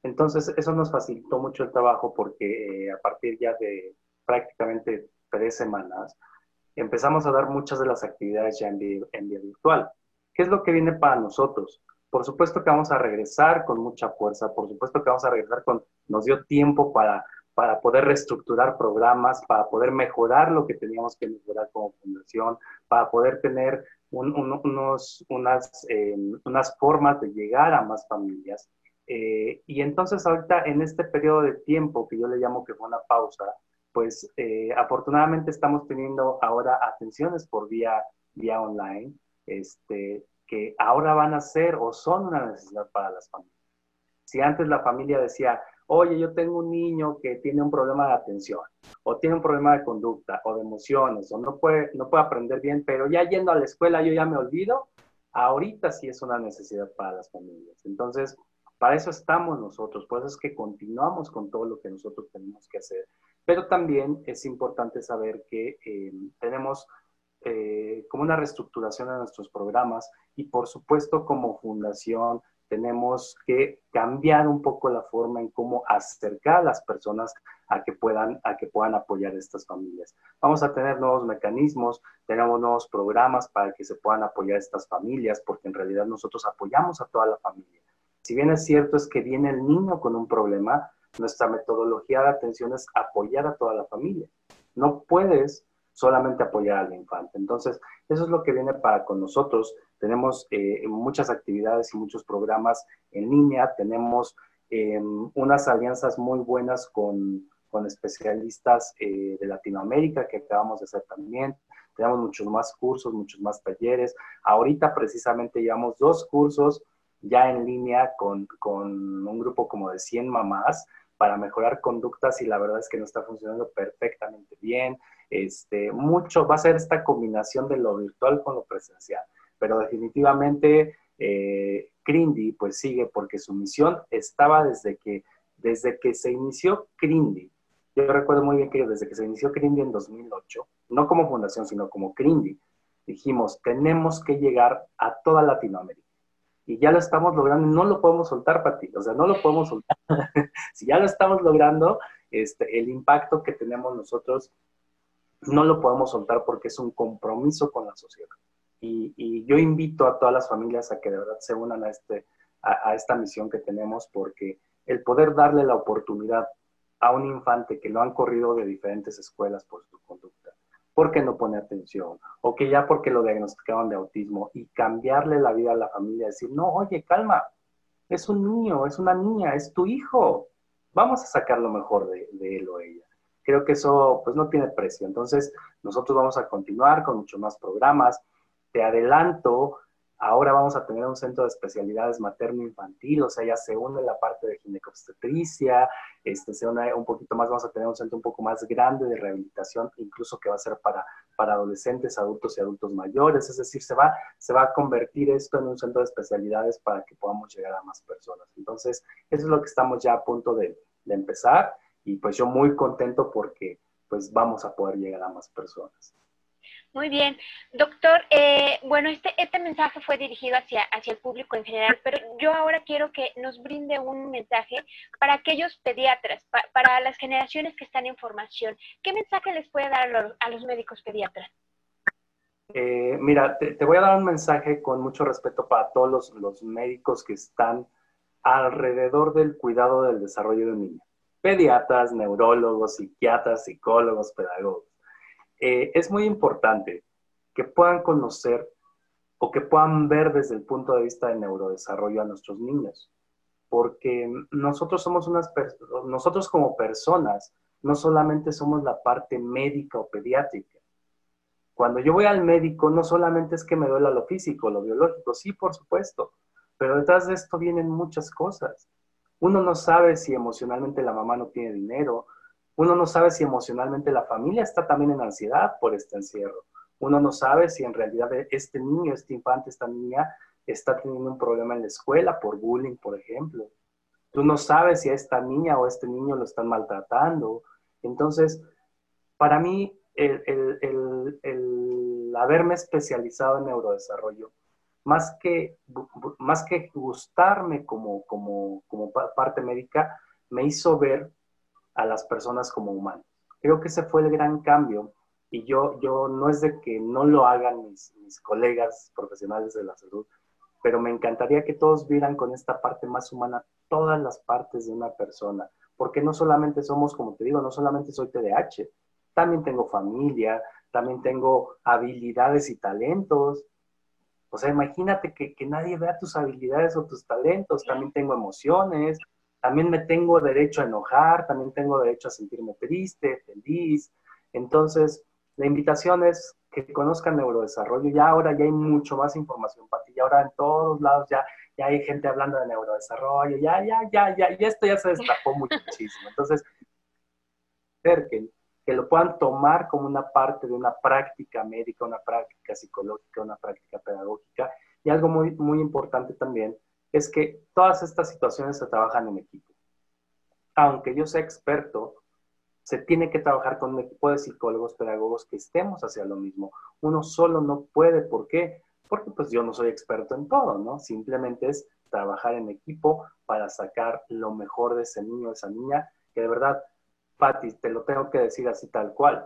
Entonces 0.03 0.53
eso 0.57 0.73
nos 0.73 0.91
facilitó 0.91 1.39
mucho 1.39 1.63
el 1.63 1.71
trabajo 1.71 2.13
porque 2.13 2.87
eh, 2.87 2.91
a 2.91 2.97
partir 2.97 3.37
ya 3.39 3.55
de 3.59 3.95
prácticamente 4.25 5.09
tres 5.29 5.55
semanas 5.55 6.17
empezamos 6.75 7.25
a 7.25 7.31
dar 7.31 7.49
muchas 7.49 7.79
de 7.79 7.85
las 7.85 8.03
actividades 8.03 8.59
ya 8.59 8.67
en 8.67 8.79
en 9.11 9.29
vía 9.29 9.39
virtual. 9.39 9.89
¿Qué 10.33 10.43
es 10.43 10.49
lo 10.49 10.63
que 10.63 10.71
viene 10.71 10.93
para 10.93 11.17
nosotros? 11.17 11.81
Por 12.13 12.23
supuesto 12.23 12.63
que 12.63 12.69
vamos 12.69 12.91
a 12.91 12.99
regresar 12.99 13.65
con 13.65 13.79
mucha 13.79 14.07
fuerza, 14.07 14.53
por 14.53 14.69
supuesto 14.69 15.03
que 15.03 15.09
vamos 15.09 15.25
a 15.25 15.31
regresar 15.31 15.63
con, 15.63 15.83
nos 16.07 16.25
dio 16.25 16.45
tiempo 16.45 16.93
para, 16.93 17.25
para 17.55 17.81
poder 17.81 18.05
reestructurar 18.05 18.77
programas, 18.77 19.43
para 19.47 19.67
poder 19.67 19.91
mejorar 19.91 20.51
lo 20.51 20.67
que 20.67 20.75
teníamos 20.75 21.17
que 21.17 21.27
mejorar 21.27 21.71
como 21.73 21.93
fundación, 21.93 22.59
para 22.87 23.09
poder 23.09 23.41
tener 23.41 23.83
unos, 24.11 25.25
unas, 25.27 25.87
eh, 25.89 26.15
unas 26.45 26.77
formas 26.77 27.19
de 27.19 27.33
llegar 27.33 27.73
a 27.73 27.81
más 27.81 28.07
familias. 28.07 28.69
Eh, 29.07 29.63
y 29.65 29.81
entonces 29.81 30.23
ahorita 30.27 30.65
en 30.65 30.83
este 30.83 31.05
periodo 31.05 31.41
de 31.41 31.53
tiempo 31.65 32.07
que 32.07 32.19
yo 32.19 32.27
le 32.27 32.37
llamo 32.37 32.63
que 32.63 32.75
fue 32.75 32.89
una 32.89 33.01
pausa, 33.07 33.45
pues 33.91 34.31
eh, 34.37 34.69
afortunadamente 34.77 35.49
estamos 35.49 35.87
teniendo 35.87 36.37
ahora 36.43 36.77
atenciones 36.79 37.47
por 37.47 37.67
vía, 37.67 38.03
vía 38.35 38.61
online, 38.61 39.15
este, 39.47 40.23
que 40.53 40.75
ahora 40.77 41.15
van 41.15 41.33
a 41.33 41.41
ser 41.41 41.73
o 41.75 41.91
son 41.91 42.27
una 42.27 42.45
necesidad 42.45 42.87
para 42.91 43.09
las 43.09 43.27
familias. 43.27 43.57
Si 44.23 44.39
antes 44.39 44.67
la 44.67 44.81
familia 44.81 45.19
decía, 45.19 45.59
oye, 45.87 46.19
yo 46.19 46.31
tengo 46.33 46.59
un 46.59 46.69
niño 46.69 47.17
que 47.19 47.37
tiene 47.37 47.63
un 47.63 47.71
problema 47.71 48.07
de 48.07 48.13
atención, 48.13 48.61
o 49.01 49.17
tiene 49.17 49.37
un 49.37 49.41
problema 49.41 49.75
de 49.75 49.83
conducta, 49.83 50.41
o 50.45 50.53
de 50.53 50.61
emociones, 50.61 51.31
o 51.31 51.39
no 51.39 51.57
puede, 51.57 51.89
no 51.95 52.07
puede 52.07 52.23
aprender 52.23 52.61
bien, 52.61 52.83
pero 52.85 53.09
ya 53.09 53.27
yendo 53.27 53.51
a 53.51 53.55
la 53.55 53.65
escuela 53.65 54.03
yo 54.03 54.13
ya 54.13 54.27
me 54.27 54.37
olvido, 54.37 54.89
ahorita 55.31 55.91
sí 55.91 56.07
es 56.07 56.21
una 56.21 56.37
necesidad 56.37 56.91
para 56.95 57.13
las 57.13 57.31
familias. 57.31 57.83
Entonces, 57.83 58.37
para 58.77 58.95
eso 58.95 59.09
estamos 59.09 59.59
nosotros, 59.59 60.05
por 60.05 60.19
eso 60.19 60.27
es 60.27 60.37
que 60.37 60.53
continuamos 60.53 61.31
con 61.31 61.49
todo 61.49 61.65
lo 61.65 61.79
que 61.79 61.89
nosotros 61.89 62.27
tenemos 62.31 62.67
que 62.69 62.77
hacer. 62.77 63.07
Pero 63.43 63.67
también 63.67 64.21
es 64.27 64.45
importante 64.45 65.01
saber 65.01 65.45
que 65.49 65.77
eh, 65.83 66.13
tenemos 66.39 66.85
eh, 67.45 68.05
como 68.09 68.23
una 68.23 68.35
reestructuración 68.35 69.09
de 69.09 69.17
nuestros 69.17 69.49
programas 69.49 70.09
y 70.35 70.45
por 70.45 70.67
supuesto 70.67 71.25
como 71.25 71.59
fundación 71.59 72.41
tenemos 72.67 73.35
que 73.45 73.81
cambiar 73.91 74.47
un 74.47 74.61
poco 74.61 74.89
la 74.89 75.03
forma 75.03 75.39
en 75.39 75.49
cómo 75.49 75.83
acercar 75.87 76.61
a 76.61 76.63
las 76.63 76.81
personas 76.83 77.33
a 77.67 77.83
que 77.83 77.93
puedan, 77.93 78.39
a 78.43 78.57
que 78.57 78.67
puedan 78.67 78.95
apoyar 78.95 79.33
a 79.33 79.37
estas 79.37 79.65
familias. 79.65 80.15
Vamos 80.41 80.63
a 80.63 80.73
tener 80.73 80.99
nuevos 80.99 81.23
mecanismos, 81.23 82.01
tenemos 82.25 82.59
nuevos 82.59 82.87
programas 82.87 83.47
para 83.49 83.73
que 83.73 83.83
se 83.83 83.95
puedan 83.95 84.23
apoyar 84.23 84.55
a 84.55 84.59
estas 84.59 84.87
familias, 84.87 85.41
porque 85.45 85.67
en 85.67 85.75
realidad 85.75 86.05
nosotros 86.05 86.45
apoyamos 86.45 86.99
a 86.99 87.05
toda 87.05 87.27
la 87.27 87.37
familia. 87.37 87.81
Si 88.21 88.33
bien 88.35 88.49
es 88.51 88.65
cierto 88.65 88.97
es 88.97 89.07
que 89.07 89.21
viene 89.21 89.49
el 89.51 89.67
niño 89.67 89.99
con 89.99 90.15
un 90.15 90.27
problema, 90.27 90.89
nuestra 91.19 91.47
metodología 91.47 92.21
de 92.21 92.29
atención 92.29 92.73
es 92.73 92.87
apoyar 92.95 93.45
a 93.45 93.55
toda 93.55 93.73
la 93.75 93.85
familia. 93.85 94.27
No 94.75 95.03
puedes 95.03 95.65
solamente 95.93 96.43
apoyar 96.43 96.79
al 96.79 96.93
infante. 96.93 97.37
Entonces, 97.37 97.79
eso 98.09 98.23
es 98.23 98.29
lo 98.29 98.43
que 98.43 98.51
viene 98.51 98.73
para 98.73 99.05
con 99.05 99.19
nosotros. 99.19 99.73
Tenemos 99.99 100.47
eh, 100.51 100.85
muchas 100.87 101.29
actividades 101.29 101.93
y 101.93 101.97
muchos 101.97 102.23
programas 102.23 102.85
en 103.11 103.29
línea, 103.29 103.73
tenemos 103.77 104.35
em, 104.69 105.29
unas 105.35 105.67
alianzas 105.67 106.17
muy 106.17 106.39
buenas 106.39 106.89
con, 106.89 107.47
con 107.69 107.85
especialistas 107.85 108.93
eh, 108.99 109.37
de 109.39 109.47
Latinoamérica 109.47 110.27
que 110.27 110.37
acabamos 110.37 110.79
de 110.79 110.85
hacer 110.85 111.03
también. 111.07 111.55
Tenemos 111.95 112.19
muchos 112.19 112.47
más 112.47 112.75
cursos, 112.75 113.13
muchos 113.13 113.39
más 113.39 113.61
talleres. 113.61 114.15
Ahorita 114.43 114.93
precisamente 114.93 115.61
llevamos 115.61 115.97
dos 115.99 116.25
cursos 116.25 116.83
ya 117.21 117.49
en 117.49 117.65
línea 117.65 118.13
con, 118.17 118.47
con 118.59 119.27
un 119.27 119.39
grupo 119.39 119.67
como 119.67 119.91
de 119.91 119.99
100 119.99 120.27
mamás 120.27 120.85
para 121.17 121.37
mejorar 121.37 121.79
conductas 121.79 122.41
y 122.41 122.45
la 122.45 122.57
verdad 122.57 122.79
es 122.79 122.89
que 122.89 122.97
no 122.97 123.05
está 123.05 123.23
funcionando 123.23 123.69
perfectamente 123.69 124.57
bien. 124.59 124.97
Este, 125.33 125.91
mucho 125.91 126.45
va 126.45 126.53
a 126.53 126.59
ser 126.59 126.75
esta 126.75 127.03
combinación 127.03 127.67
de 127.67 127.77
lo 127.77 127.97
virtual 127.97 128.43
con 128.43 128.53
lo 128.53 128.65
presencial, 128.65 129.23
pero 129.57 129.79
definitivamente 129.79 130.95
eh, 131.17 131.89
Crindy 132.03 132.51
pues 132.51 132.77
sigue 132.77 133.07
porque 133.07 133.39
su 133.39 133.51
misión 133.51 133.97
estaba 134.11 134.63
desde 134.63 134.97
que, 134.97 135.23
desde 135.57 135.97
que 135.99 136.13
se 136.13 136.31
inició 136.31 136.89
Crindy. 136.97 137.51
Yo 137.95 138.05
recuerdo 138.05 138.43
muy 138.43 138.57
bien 138.57 138.69
que 138.69 138.85
desde 138.85 139.09
que 139.09 139.15
se 139.15 139.25
inició 139.25 139.51
Crindy 139.51 139.81
en 139.81 139.91
2008, 139.91 140.67
no 140.89 141.07
como 141.07 141.27
fundación, 141.27 141.65
sino 141.65 141.89
como 141.89 142.13
Crindy, 142.13 142.59
dijimos, 143.07 143.59
tenemos 143.63 144.23
que 144.23 144.37
llegar 144.37 144.85
a 144.99 145.15
toda 145.23 145.41
Latinoamérica. 145.41 146.07
Y 146.67 146.77
ya 146.77 146.91
lo 146.91 146.99
estamos 146.99 147.35
logrando, 147.35 147.65
no 147.65 147.85
lo 147.85 148.01
podemos 148.01 148.29
soltar, 148.29 148.61
Pati, 148.61 148.91
o 148.95 149.01
sea, 149.01 149.15
no 149.15 149.25
lo 149.25 149.41
podemos 149.41 149.67
soltar. 149.67 149.97
si 150.75 150.85
ya 150.85 150.99
lo 150.99 151.05
estamos 151.05 151.41
logrando, 151.41 151.99
este, 152.29 152.77
el 152.77 152.89
impacto 152.89 153.41
que 153.41 153.53
tenemos 153.53 153.95
nosotros 153.97 154.51
no 155.47 155.63
lo 155.63 155.81
podemos 155.81 156.11
soltar 156.11 156.43
porque 156.45 156.67
es 156.67 156.79
un 156.79 156.91
compromiso 156.91 157.71
con 157.71 157.85
la 157.85 157.95
sociedad. 157.95 158.29
Y, 158.79 159.45
yo 159.45 159.57
invito 159.57 160.07
a 160.07 160.19
todas 160.19 160.33
las 160.33 160.49
familias 160.49 160.91
a 160.91 160.99
que 160.99 161.11
de 161.11 161.17
verdad 161.17 161.37
se 161.39 161.53
unan 161.53 161.83
a, 161.83 161.89
este, 161.89 162.25
a, 162.61 162.93
esta 162.95 163.15
misión 163.15 163.49
que 163.49 163.59
tenemos 163.59 164.09
porque 164.11 164.59
el 164.85 165.03
poder 165.03 165.35
darle 165.35 165.63
la 165.63 165.75
oportunidad 165.75 166.47
a 166.99 167.11
un 167.11 167.25
infante 167.25 167.79
que 167.79 167.89
lo 167.89 168.01
han 168.01 168.13
corrido 168.13 168.55
de 168.55 168.65
diferentes 168.65 169.19
escuelas 169.19 169.63
por 169.65 169.85
su 169.85 169.99
conducta, 170.03 170.51
porque 170.93 171.21
no 171.21 171.37
pone 171.37 171.57
atención, 171.57 172.19
o 172.41 172.55
que 172.55 172.69
ya 172.69 172.87
porque 172.87 173.09
lo 173.09 173.23
diagnosticaban 173.23 173.89
de 173.89 173.95
autismo, 173.95 174.49
y 174.53 174.67
cambiarle 174.67 175.39
la 175.39 175.53
vida 175.53 175.73
a 175.73 175.75
la 175.75 175.89
familia, 175.89 176.27
decir, 176.27 176.49
no, 176.51 176.73
oye, 176.73 177.03
calma, 177.03 177.43
es 178.09 178.27
un 178.29 178.43
niño, 178.43 178.85
es 178.85 178.99
una 178.99 179.13
niña, 179.13 179.55
es 179.55 179.73
tu 179.73 179.85
hijo, 179.85 180.47
vamos 180.93 181.21
a 181.23 181.25
sacar 181.25 181.59
lo 181.59 181.69
mejor 181.69 182.09
de 182.09 182.57
él 182.57 182.67
o 182.69 182.79
ella 182.79 183.03
creo 183.43 183.65
que 183.65 183.73
eso 183.73 184.21
pues 184.23 184.35
no 184.35 184.49
tiene 184.49 184.67
precio. 184.69 185.05
Entonces, 185.05 185.53
nosotros 185.81 186.15
vamos 186.15 186.37
a 186.37 186.47
continuar 186.47 187.03
con 187.03 187.17
muchos 187.17 187.39
más 187.39 187.57
programas. 187.57 188.19
Te 188.71 188.83
adelanto, 188.83 189.77
ahora 190.23 190.53
vamos 190.53 190.75
a 190.75 190.85
tener 190.85 191.05
un 191.05 191.15
centro 191.15 191.43
de 191.43 191.49
especialidades 191.49 192.19
materno-infantil, 192.19 193.23
o 193.23 193.29
sea, 193.29 193.45
ya 193.45 193.57
se 193.57 193.75
une 193.75 194.01
la 194.01 194.17
parte 194.17 194.47
de 194.47 194.57
ginecobstetricia, 194.59 195.89
este, 196.23 196.53
se 196.53 196.67
une 196.67 196.93
un 196.93 197.05
poquito 197.05 197.35
más, 197.35 197.49
vamos 197.49 197.65
a 197.65 197.71
tener 197.71 197.87
un 197.87 197.95
centro 197.95 198.17
un 198.17 198.21
poco 198.21 198.41
más 198.41 198.63
grande 198.67 199.05
de 199.05 199.17
rehabilitación, 199.17 199.91
incluso 199.97 200.39
que 200.39 200.49
va 200.49 200.55
a 200.55 200.59
ser 200.59 200.77
para, 200.81 201.05
para 201.35 201.53
adolescentes, 201.53 202.17
adultos 202.17 202.57
y 202.57 202.61
adultos 202.61 202.91
mayores, 202.91 203.49
es 203.49 203.57
decir, 203.57 203.83
se 203.83 203.93
va, 203.93 204.15
se 204.37 204.53
va 204.53 204.63
a 204.63 204.73
convertir 204.73 205.29
esto 205.29 205.59
en 205.59 205.67
un 205.67 205.77
centro 205.77 205.99
de 205.99 206.05
especialidades 206.05 206.79
para 206.79 207.03
que 207.03 207.15
podamos 207.15 207.53
llegar 207.53 207.73
a 207.73 207.83
más 207.83 208.01
personas. 208.01 208.47
Entonces, 208.55 209.03
eso 209.29 209.43
es 209.43 209.49
lo 209.49 209.61
que 209.61 209.67
estamos 209.67 210.01
ya 210.01 210.13
a 210.13 210.23
punto 210.23 210.55
de, 210.55 210.77
de 211.03 211.13
empezar 211.13 211.75
y 212.05 212.17
pues 212.17 212.37
yo 212.37 212.45
muy 212.45 212.75
contento 212.75 213.31
porque 213.31 213.79
pues 214.07 214.31
vamos 214.31 214.63
a 214.65 214.75
poder 214.75 214.97
llegar 214.97 215.23
a 215.23 215.29
más 215.29 215.49
personas. 215.49 216.15
Muy 216.93 217.09
bien. 217.09 217.35
Doctor, 217.73 218.21
eh, 218.29 218.79
bueno, 218.83 219.09
este, 219.09 219.33
este 219.37 219.57
mensaje 219.57 219.99
fue 220.01 220.17
dirigido 220.19 220.55
hacia, 220.55 220.83
hacia 220.91 221.13
el 221.13 221.17
público 221.17 221.55
en 221.55 221.65
general, 221.65 221.99
pero 222.03 222.19
yo 222.39 222.53
ahora 222.53 222.83
quiero 222.85 223.11
que 223.11 223.31
nos 223.37 223.61
brinde 223.63 223.97
un 223.97 224.29
mensaje 224.29 224.75
para 225.19 225.33
aquellos 225.33 225.75
pediatras, 225.77 226.45
para 226.71 226.99
las 226.99 227.17
generaciones 227.17 227.75
que 227.75 227.85
están 227.85 228.05
en 228.05 228.15
formación. 228.15 228.77
¿Qué 229.01 229.11
mensaje 229.11 229.53
les 229.53 229.67
puede 229.69 229.89
dar 229.89 230.35
a 230.39 230.49
los, 230.49 230.63
médicos 230.65 231.01
pediatras? 231.01 231.49
Eh, 232.75 233.17
mira, 233.19 233.57
te, 233.57 233.73
te, 233.73 233.85
voy 233.85 233.97
a 233.97 234.01
dar 234.01 234.17
un 234.17 234.25
mensaje 234.25 234.81
con 234.81 235.01
mucho 235.01 235.25
respeto 235.25 235.67
para 235.67 235.91
todos 235.91 236.11
los, 236.11 236.29
los 236.39 236.61
médicos 236.61 237.23
que 237.23 237.33
están 237.33 237.87
alrededor 238.43 239.33
del 239.33 239.57
cuidado 239.57 240.03
del 240.03 240.21
desarrollo 240.21 240.67
de 240.67 240.71
un 240.73 240.81
niño 240.81 241.01
pediatras, 241.43 242.13
neurólogos, 242.13 242.95
psiquiatras, 242.95 243.65
psicólogos, 243.65 244.31
pedagogos. 244.31 244.85
Eh, 245.59 245.91
es 245.93 246.09
muy 246.09 246.23
importante 246.23 247.03
que 247.53 247.65
puedan 247.65 248.01
conocer 248.01 248.65
o 249.39 249.51
que 249.51 249.59
puedan 249.59 250.07
ver 250.07 250.31
desde 250.31 250.55
el 250.55 250.63
punto 250.63 250.93
de 250.93 251.03
vista 251.03 251.27
del 251.27 251.41
neurodesarrollo 251.41 252.21
a 252.21 252.25
nuestros 252.25 252.57
niños, 252.59 253.11
porque 253.67 254.31
nosotros 254.51 255.03
somos 255.03 255.27
unas 255.27 255.51
nosotros 256.05 256.47
como 256.47 256.77
personas 256.77 257.53
no 257.81 257.95
solamente 257.95 258.53
somos 258.53 258.81
la 258.81 259.03
parte 259.03 259.37
médica 259.37 259.99
o 259.99 260.07
pediátrica. 260.09 260.79
Cuando 261.73 261.99
yo 261.99 262.13
voy 262.13 262.23
al 262.23 262.41
médico, 262.41 262.89
no 262.89 263.03
solamente 263.03 263.55
es 263.55 263.65
que 263.65 263.75
me 263.75 263.89
duela 263.89 264.11
lo 264.11 264.25
físico, 264.25 264.69
lo 264.69 264.81
biológico, 264.81 265.33
sí, 265.33 265.51
por 265.51 265.73
supuesto, 265.73 266.31
pero 266.77 266.95
detrás 266.95 267.27
de 267.27 267.33
esto 267.33 267.57
vienen 267.57 267.89
muchas 267.89 268.31
cosas. 268.31 268.87
Uno 269.43 269.61
no 269.61 269.75
sabe 269.75 270.15
si 270.15 270.33
emocionalmente 270.33 271.01
la 271.01 271.11
mamá 271.11 271.35
no 271.35 271.47
tiene 271.47 271.73
dinero. 271.73 272.27
Uno 272.77 272.95
no 272.95 273.05
sabe 273.05 273.29
si 273.29 273.43
emocionalmente 273.43 274.09
la 274.09 274.23
familia 274.23 274.63
está 274.63 274.87
también 274.87 275.11
en 275.11 275.19
ansiedad 275.19 275.73
por 275.81 275.93
este 275.93 276.15
encierro. 276.15 276.63
Uno 276.99 277.19
no 277.19 277.33
sabe 277.33 277.67
si 277.67 277.83
en 277.83 277.93
realidad 277.93 278.29
este 278.49 278.79
niño, 278.79 279.13
este 279.13 279.33
infante, 279.33 279.69
esta 279.69 279.85
niña 279.85 280.33
está 280.65 280.95
teniendo 280.95 281.29
un 281.29 281.37
problema 281.37 281.75
en 281.75 281.81
la 281.81 281.87
escuela 281.87 282.39
por 282.39 282.57
bullying, 282.57 282.95
por 282.95 283.19
ejemplo. 283.19 283.67
Tú 284.31 284.45
no 284.45 284.55
sabes 284.55 285.01
si 285.01 285.09
a 285.09 285.13
esta 285.13 285.41
niña 285.41 285.77
o 285.77 285.83
a 285.83 285.89
este 285.89 286.07
niño 286.07 286.37
lo 286.37 286.45
están 286.45 286.69
maltratando. 286.69 287.63
Entonces, 288.01 288.63
para 289.35 289.59
mí, 289.59 289.93
el, 290.15 290.41
el 291.43 292.33
haberme 292.37 292.75
especializado 292.75 293.57
en 293.57 293.65
neurodesarrollo 293.65 294.53
más 295.03 295.35
que, 295.39 295.77
más 296.39 296.63
que 296.65 296.89
gustarme 296.93 297.85
como, 297.85 298.23
como, 298.25 298.83
como 298.87 299.11
parte 299.11 299.61
médica, 299.61 300.19
me 300.49 300.63
hizo 300.65 300.97
ver 300.97 301.31
a 301.95 302.05
las 302.05 302.25
personas 302.25 302.71
como 302.71 302.91
humanos. 302.91 303.25
Creo 303.61 303.79
que 303.79 303.87
ese 303.87 304.03
fue 304.03 304.21
el 304.21 304.31
gran 304.31 304.61
cambio 304.61 305.13
y 305.49 305.63
yo, 305.65 305.99
yo 305.99 306.27
no 306.27 306.49
es 306.49 306.61
de 306.61 306.79
que 306.81 306.99
no 306.99 307.25
lo 307.25 307.45
hagan 307.45 307.85
mis, 307.85 308.13
mis 308.17 308.41
colegas 308.41 309.11
profesionales 309.15 309.73
de 309.73 309.83
la 309.83 309.95
salud, 309.95 310.25
pero 310.81 310.99
me 310.99 311.11
encantaría 311.11 311.63
que 311.63 311.73
todos 311.73 312.07
vieran 312.07 312.35
con 312.35 312.53
esta 312.53 312.81
parte 312.81 313.07
más 313.07 313.31
humana 313.31 313.63
todas 313.87 314.19
las 314.19 314.39
partes 314.39 314.87
de 314.87 314.93
una 314.93 315.11
persona, 315.11 315.69
porque 315.95 316.21
no 316.21 316.33
solamente 316.33 316.81
somos, 316.81 317.15
como 317.15 317.35
te 317.35 317.43
digo, 317.45 317.61
no 317.61 317.71
solamente 317.71 318.11
soy 318.11 318.29
TDAH, 318.29 318.89
también 319.33 319.63
tengo 319.63 319.87
familia, 319.87 320.61
también 320.91 321.21
tengo 321.21 321.77
habilidades 321.83 322.69
y 322.69 322.77
talentos, 322.77 323.65
O 324.53 324.57
sea, 324.59 324.69
imagínate 324.69 325.33
que, 325.33 325.55
que 325.55 325.65
nadie 325.65 325.97
vea 325.97 326.19
tus 326.19 326.35
habilidades 326.35 326.95
o 326.95 327.07
tus 327.07 327.25
talentos. 327.25 327.83
También 327.83 328.11
tengo 328.11 328.35
emociones, 328.35 329.17
también 329.59 329.89
me 329.89 329.97
tengo 329.97 330.39
derecho 330.39 330.81
a 330.81 330.85
enojar, 330.85 331.47
también 331.47 331.73
tengo 331.73 331.97
derecho 331.97 332.27
a 332.27 332.31
sentirme 332.31 332.75
triste, 332.75 333.41
feliz. 333.47 334.11
Entonces, 334.53 335.23
la 335.55 335.65
invitación 335.65 336.23
es 336.23 336.55
que 336.69 336.93
conozcan 336.93 337.37
neurodesarrollo. 337.37 338.11
Ya 338.13 338.27
ahora 338.27 338.55
ya 338.55 338.65
hay 338.65 338.71
mucho 338.71 339.17
más 339.17 339.35
información 339.35 339.87
para 339.89 340.03
ti. 340.03 340.19
Ahora 340.19 340.43
en 340.43 340.51
todos 340.55 341.01
lados 341.01 341.27
ya, 341.31 341.43
ya 341.75 341.87
hay 341.87 342.03
gente 342.03 342.27
hablando 342.27 342.59
de 342.59 342.67
neurodesarrollo. 342.67 343.57
Ya, 343.57 343.83
ya, 343.83 344.01
ya, 344.11 344.37
ya, 344.37 344.55
ya 344.55 344.67
esto 344.67 344.85
ya 344.85 344.97
se 344.97 345.09
destapó 345.09 345.55
muchísimo. 345.55 346.29
Entonces, 346.29 346.61
que, 348.03 348.49
que 348.85 348.93
lo 348.93 349.07
puedan 349.07 349.39
tomar 349.39 349.87
como 349.87 350.07
una 350.07 350.29
parte 350.29 350.67
de 350.67 350.73
una 350.73 350.93
práctica 351.01 351.63
médica, 351.63 352.05
una 352.05 352.19
práctica 352.19 352.75
psicológica, 352.75 353.41
una 353.41 353.55
práctica 353.55 353.99
pedagógica. 353.99 354.71
Y 355.03 355.09
algo 355.09 355.27
muy, 355.27 355.51
muy 355.51 355.79
importante 355.79 356.33
también 356.33 356.77
es 357.11 357.29
que 357.29 357.63
todas 357.73 358.03
estas 358.03 358.29
situaciones 358.29 358.77
se 358.77 358.87
trabajan 358.87 359.27
en 359.27 359.37
equipo. 359.37 359.73
Aunque 360.75 361.15
yo 361.15 361.25
sea 361.25 361.41
experto, 361.41 362.15
se 362.81 362.97
tiene 362.97 363.29
que 363.29 363.39
trabajar 363.39 363.79
con 363.79 363.93
un 363.93 364.01
equipo 364.01 364.29
de 364.29 364.37
psicólogos, 364.37 364.95
pedagogos 364.95 365.45
que 365.45 365.55
estemos 365.55 366.03
hacia 366.03 366.25
lo 366.25 366.35
mismo. 366.35 366.71
Uno 367.01 367.23
solo 367.23 367.61
no 367.61 367.85
puede, 367.93 368.23
¿por 368.23 368.47
qué? 368.47 368.81
Porque 369.07 369.31
pues 369.31 369.49
yo 369.51 369.63
no 369.63 369.73
soy 369.73 369.89
experto 369.89 370.35
en 370.35 370.47
todo, 370.47 370.77
¿no? 370.77 370.99
Simplemente 370.99 371.69
es 371.69 371.87
trabajar 372.09 372.55
en 372.55 372.69
equipo 372.69 373.25
para 373.45 373.69
sacar 373.69 374.23
lo 374.29 374.53
mejor 374.53 374.95
de 374.95 375.03
ese 375.03 375.23
niño, 375.23 375.47
de 375.47 375.53
esa 375.53 375.69
niña, 375.69 376.09
que 376.33 376.41
de 376.41 376.47
verdad, 376.47 376.83
Patti, 377.43 377.73
te 377.73 377.89
lo 377.89 378.03
tengo 378.03 378.29
que 378.29 378.37
decir 378.37 378.69
así 378.69 378.87
tal 378.87 379.13
cual. 379.13 379.45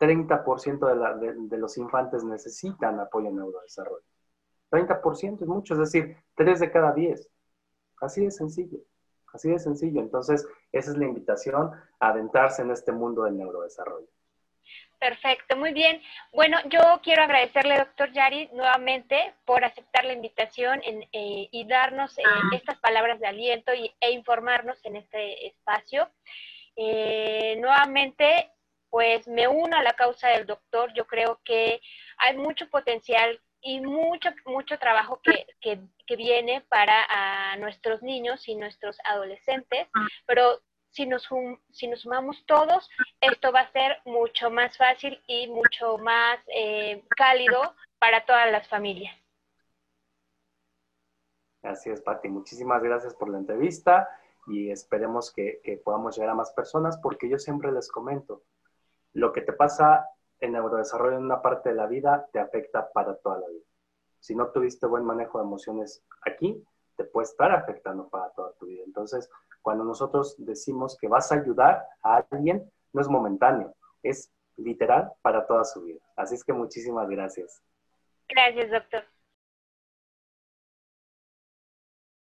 30% 0.00 1.20
de, 1.20 1.34
de, 1.48 1.58
los 1.58 1.78
infantes 1.78 2.24
necesitan 2.24 2.98
apoyo 2.98 3.28
en 3.28 3.36
neurodesarrollo. 3.36 4.04
30% 4.72 5.42
es 5.42 5.46
mucho, 5.46 5.74
es 5.74 5.78
decir, 5.78 6.16
3 6.34 6.58
de 6.58 6.70
cada 6.72 6.92
10. 6.92 7.30
Así 8.00 8.24
de 8.24 8.32
sencillo. 8.32 8.80
Así 9.32 9.48
de 9.48 9.60
sencillo. 9.60 10.00
Entonces, 10.00 10.44
esa 10.72 10.90
es 10.90 10.96
la 10.96 11.04
invitación 11.04 11.70
a 12.00 12.08
adentrarse 12.08 12.62
en 12.62 12.72
este 12.72 12.90
mundo 12.90 13.22
del 13.22 13.36
neurodesarrollo. 13.36 14.08
Perfecto, 14.98 15.56
muy 15.56 15.72
bien. 15.72 16.02
Bueno, 16.32 16.58
yo 16.68 16.80
quiero 17.04 17.22
agradecerle, 17.22 17.78
doctor 17.78 18.10
Yari, 18.10 18.48
nuevamente 18.54 19.34
por 19.44 19.64
aceptar 19.64 20.04
la 20.04 20.14
invitación 20.14 20.80
eh, 20.82 21.48
y 21.52 21.64
darnos 21.68 22.18
eh, 22.18 22.22
estas 22.52 22.76
palabras 22.80 23.20
de 23.20 23.28
aliento 23.28 23.70
e 23.72 24.10
informarnos 24.10 24.84
en 24.84 24.96
este 24.96 25.46
espacio. 25.46 26.10
Eh, 26.76 27.56
nuevamente, 27.58 28.52
pues 28.90 29.26
me 29.26 29.48
uno 29.48 29.76
a 29.76 29.82
la 29.82 29.94
causa 29.94 30.28
del 30.28 30.46
doctor. 30.46 30.92
Yo 30.94 31.06
creo 31.06 31.40
que 31.44 31.80
hay 32.18 32.36
mucho 32.36 32.68
potencial 32.68 33.40
y 33.60 33.80
mucho, 33.80 34.30
mucho 34.44 34.78
trabajo 34.78 35.20
que, 35.22 35.46
que, 35.60 36.16
viene 36.16 36.60
para 36.68 37.56
nuestros 37.56 38.02
niños 38.02 38.46
y 38.46 38.54
nuestros 38.54 38.96
adolescentes, 39.04 39.88
ah. 39.92 40.06
pero 40.24 40.62
si 40.90 41.04
nos, 41.04 41.28
si 41.72 41.88
nos 41.88 42.00
sumamos 42.00 42.44
todos, 42.46 42.88
esto 43.20 43.52
va 43.52 43.60
a 43.60 43.72
ser 43.72 43.98
mucho 44.04 44.50
más 44.50 44.76
fácil 44.76 45.20
y 45.26 45.48
mucho 45.48 45.98
más 45.98 46.38
eh, 46.46 47.04
cálido 47.16 47.74
para 47.98 48.24
todas 48.24 48.50
las 48.50 48.66
familias. 48.68 49.14
Así 51.62 51.90
es, 51.90 52.00
Pati. 52.00 52.28
Muchísimas 52.28 52.82
gracias 52.82 53.14
por 53.14 53.28
la 53.28 53.38
entrevista 53.38 54.08
y 54.46 54.70
esperemos 54.70 55.32
que, 55.32 55.60
que 55.62 55.76
podamos 55.76 56.16
llegar 56.16 56.30
a 56.30 56.34
más 56.34 56.52
personas 56.52 56.98
porque 56.98 57.28
yo 57.28 57.38
siempre 57.38 57.72
les 57.72 57.90
comento, 57.90 58.42
lo 59.12 59.32
que 59.32 59.42
te 59.42 59.52
pasa 59.52 60.08
el 60.40 60.52
neurodesarrollo 60.52 61.16
en 61.16 61.24
una 61.24 61.42
parte 61.42 61.70
de 61.70 61.74
la 61.74 61.86
vida 61.86 62.28
te 62.32 62.38
afecta 62.38 62.90
para 62.92 63.16
toda 63.16 63.38
la 63.38 63.48
vida. 63.48 63.64
Si 64.20 64.34
no 64.34 64.48
tuviste 64.48 64.86
buen 64.86 65.04
manejo 65.04 65.38
de 65.38 65.44
emociones 65.44 66.04
aquí, 66.22 66.62
te 66.96 67.04
puede 67.04 67.26
estar 67.26 67.52
afectando 67.52 68.08
para 68.08 68.30
toda 68.30 68.52
tu 68.54 68.66
vida. 68.66 68.82
Entonces, 68.84 69.30
cuando 69.62 69.84
nosotros 69.84 70.34
decimos 70.38 70.96
que 71.00 71.08
vas 71.08 71.30
a 71.32 71.36
ayudar 71.36 71.86
a 72.02 72.24
alguien, 72.30 72.70
no 72.92 73.00
es 73.00 73.08
momentáneo, 73.08 73.74
es 74.02 74.30
literal 74.56 75.12
para 75.22 75.46
toda 75.46 75.64
su 75.64 75.82
vida. 75.82 76.00
Así 76.16 76.34
es 76.34 76.44
que 76.44 76.52
muchísimas 76.52 77.08
gracias. 77.08 77.62
Gracias, 78.28 78.70
doctor. 78.70 79.04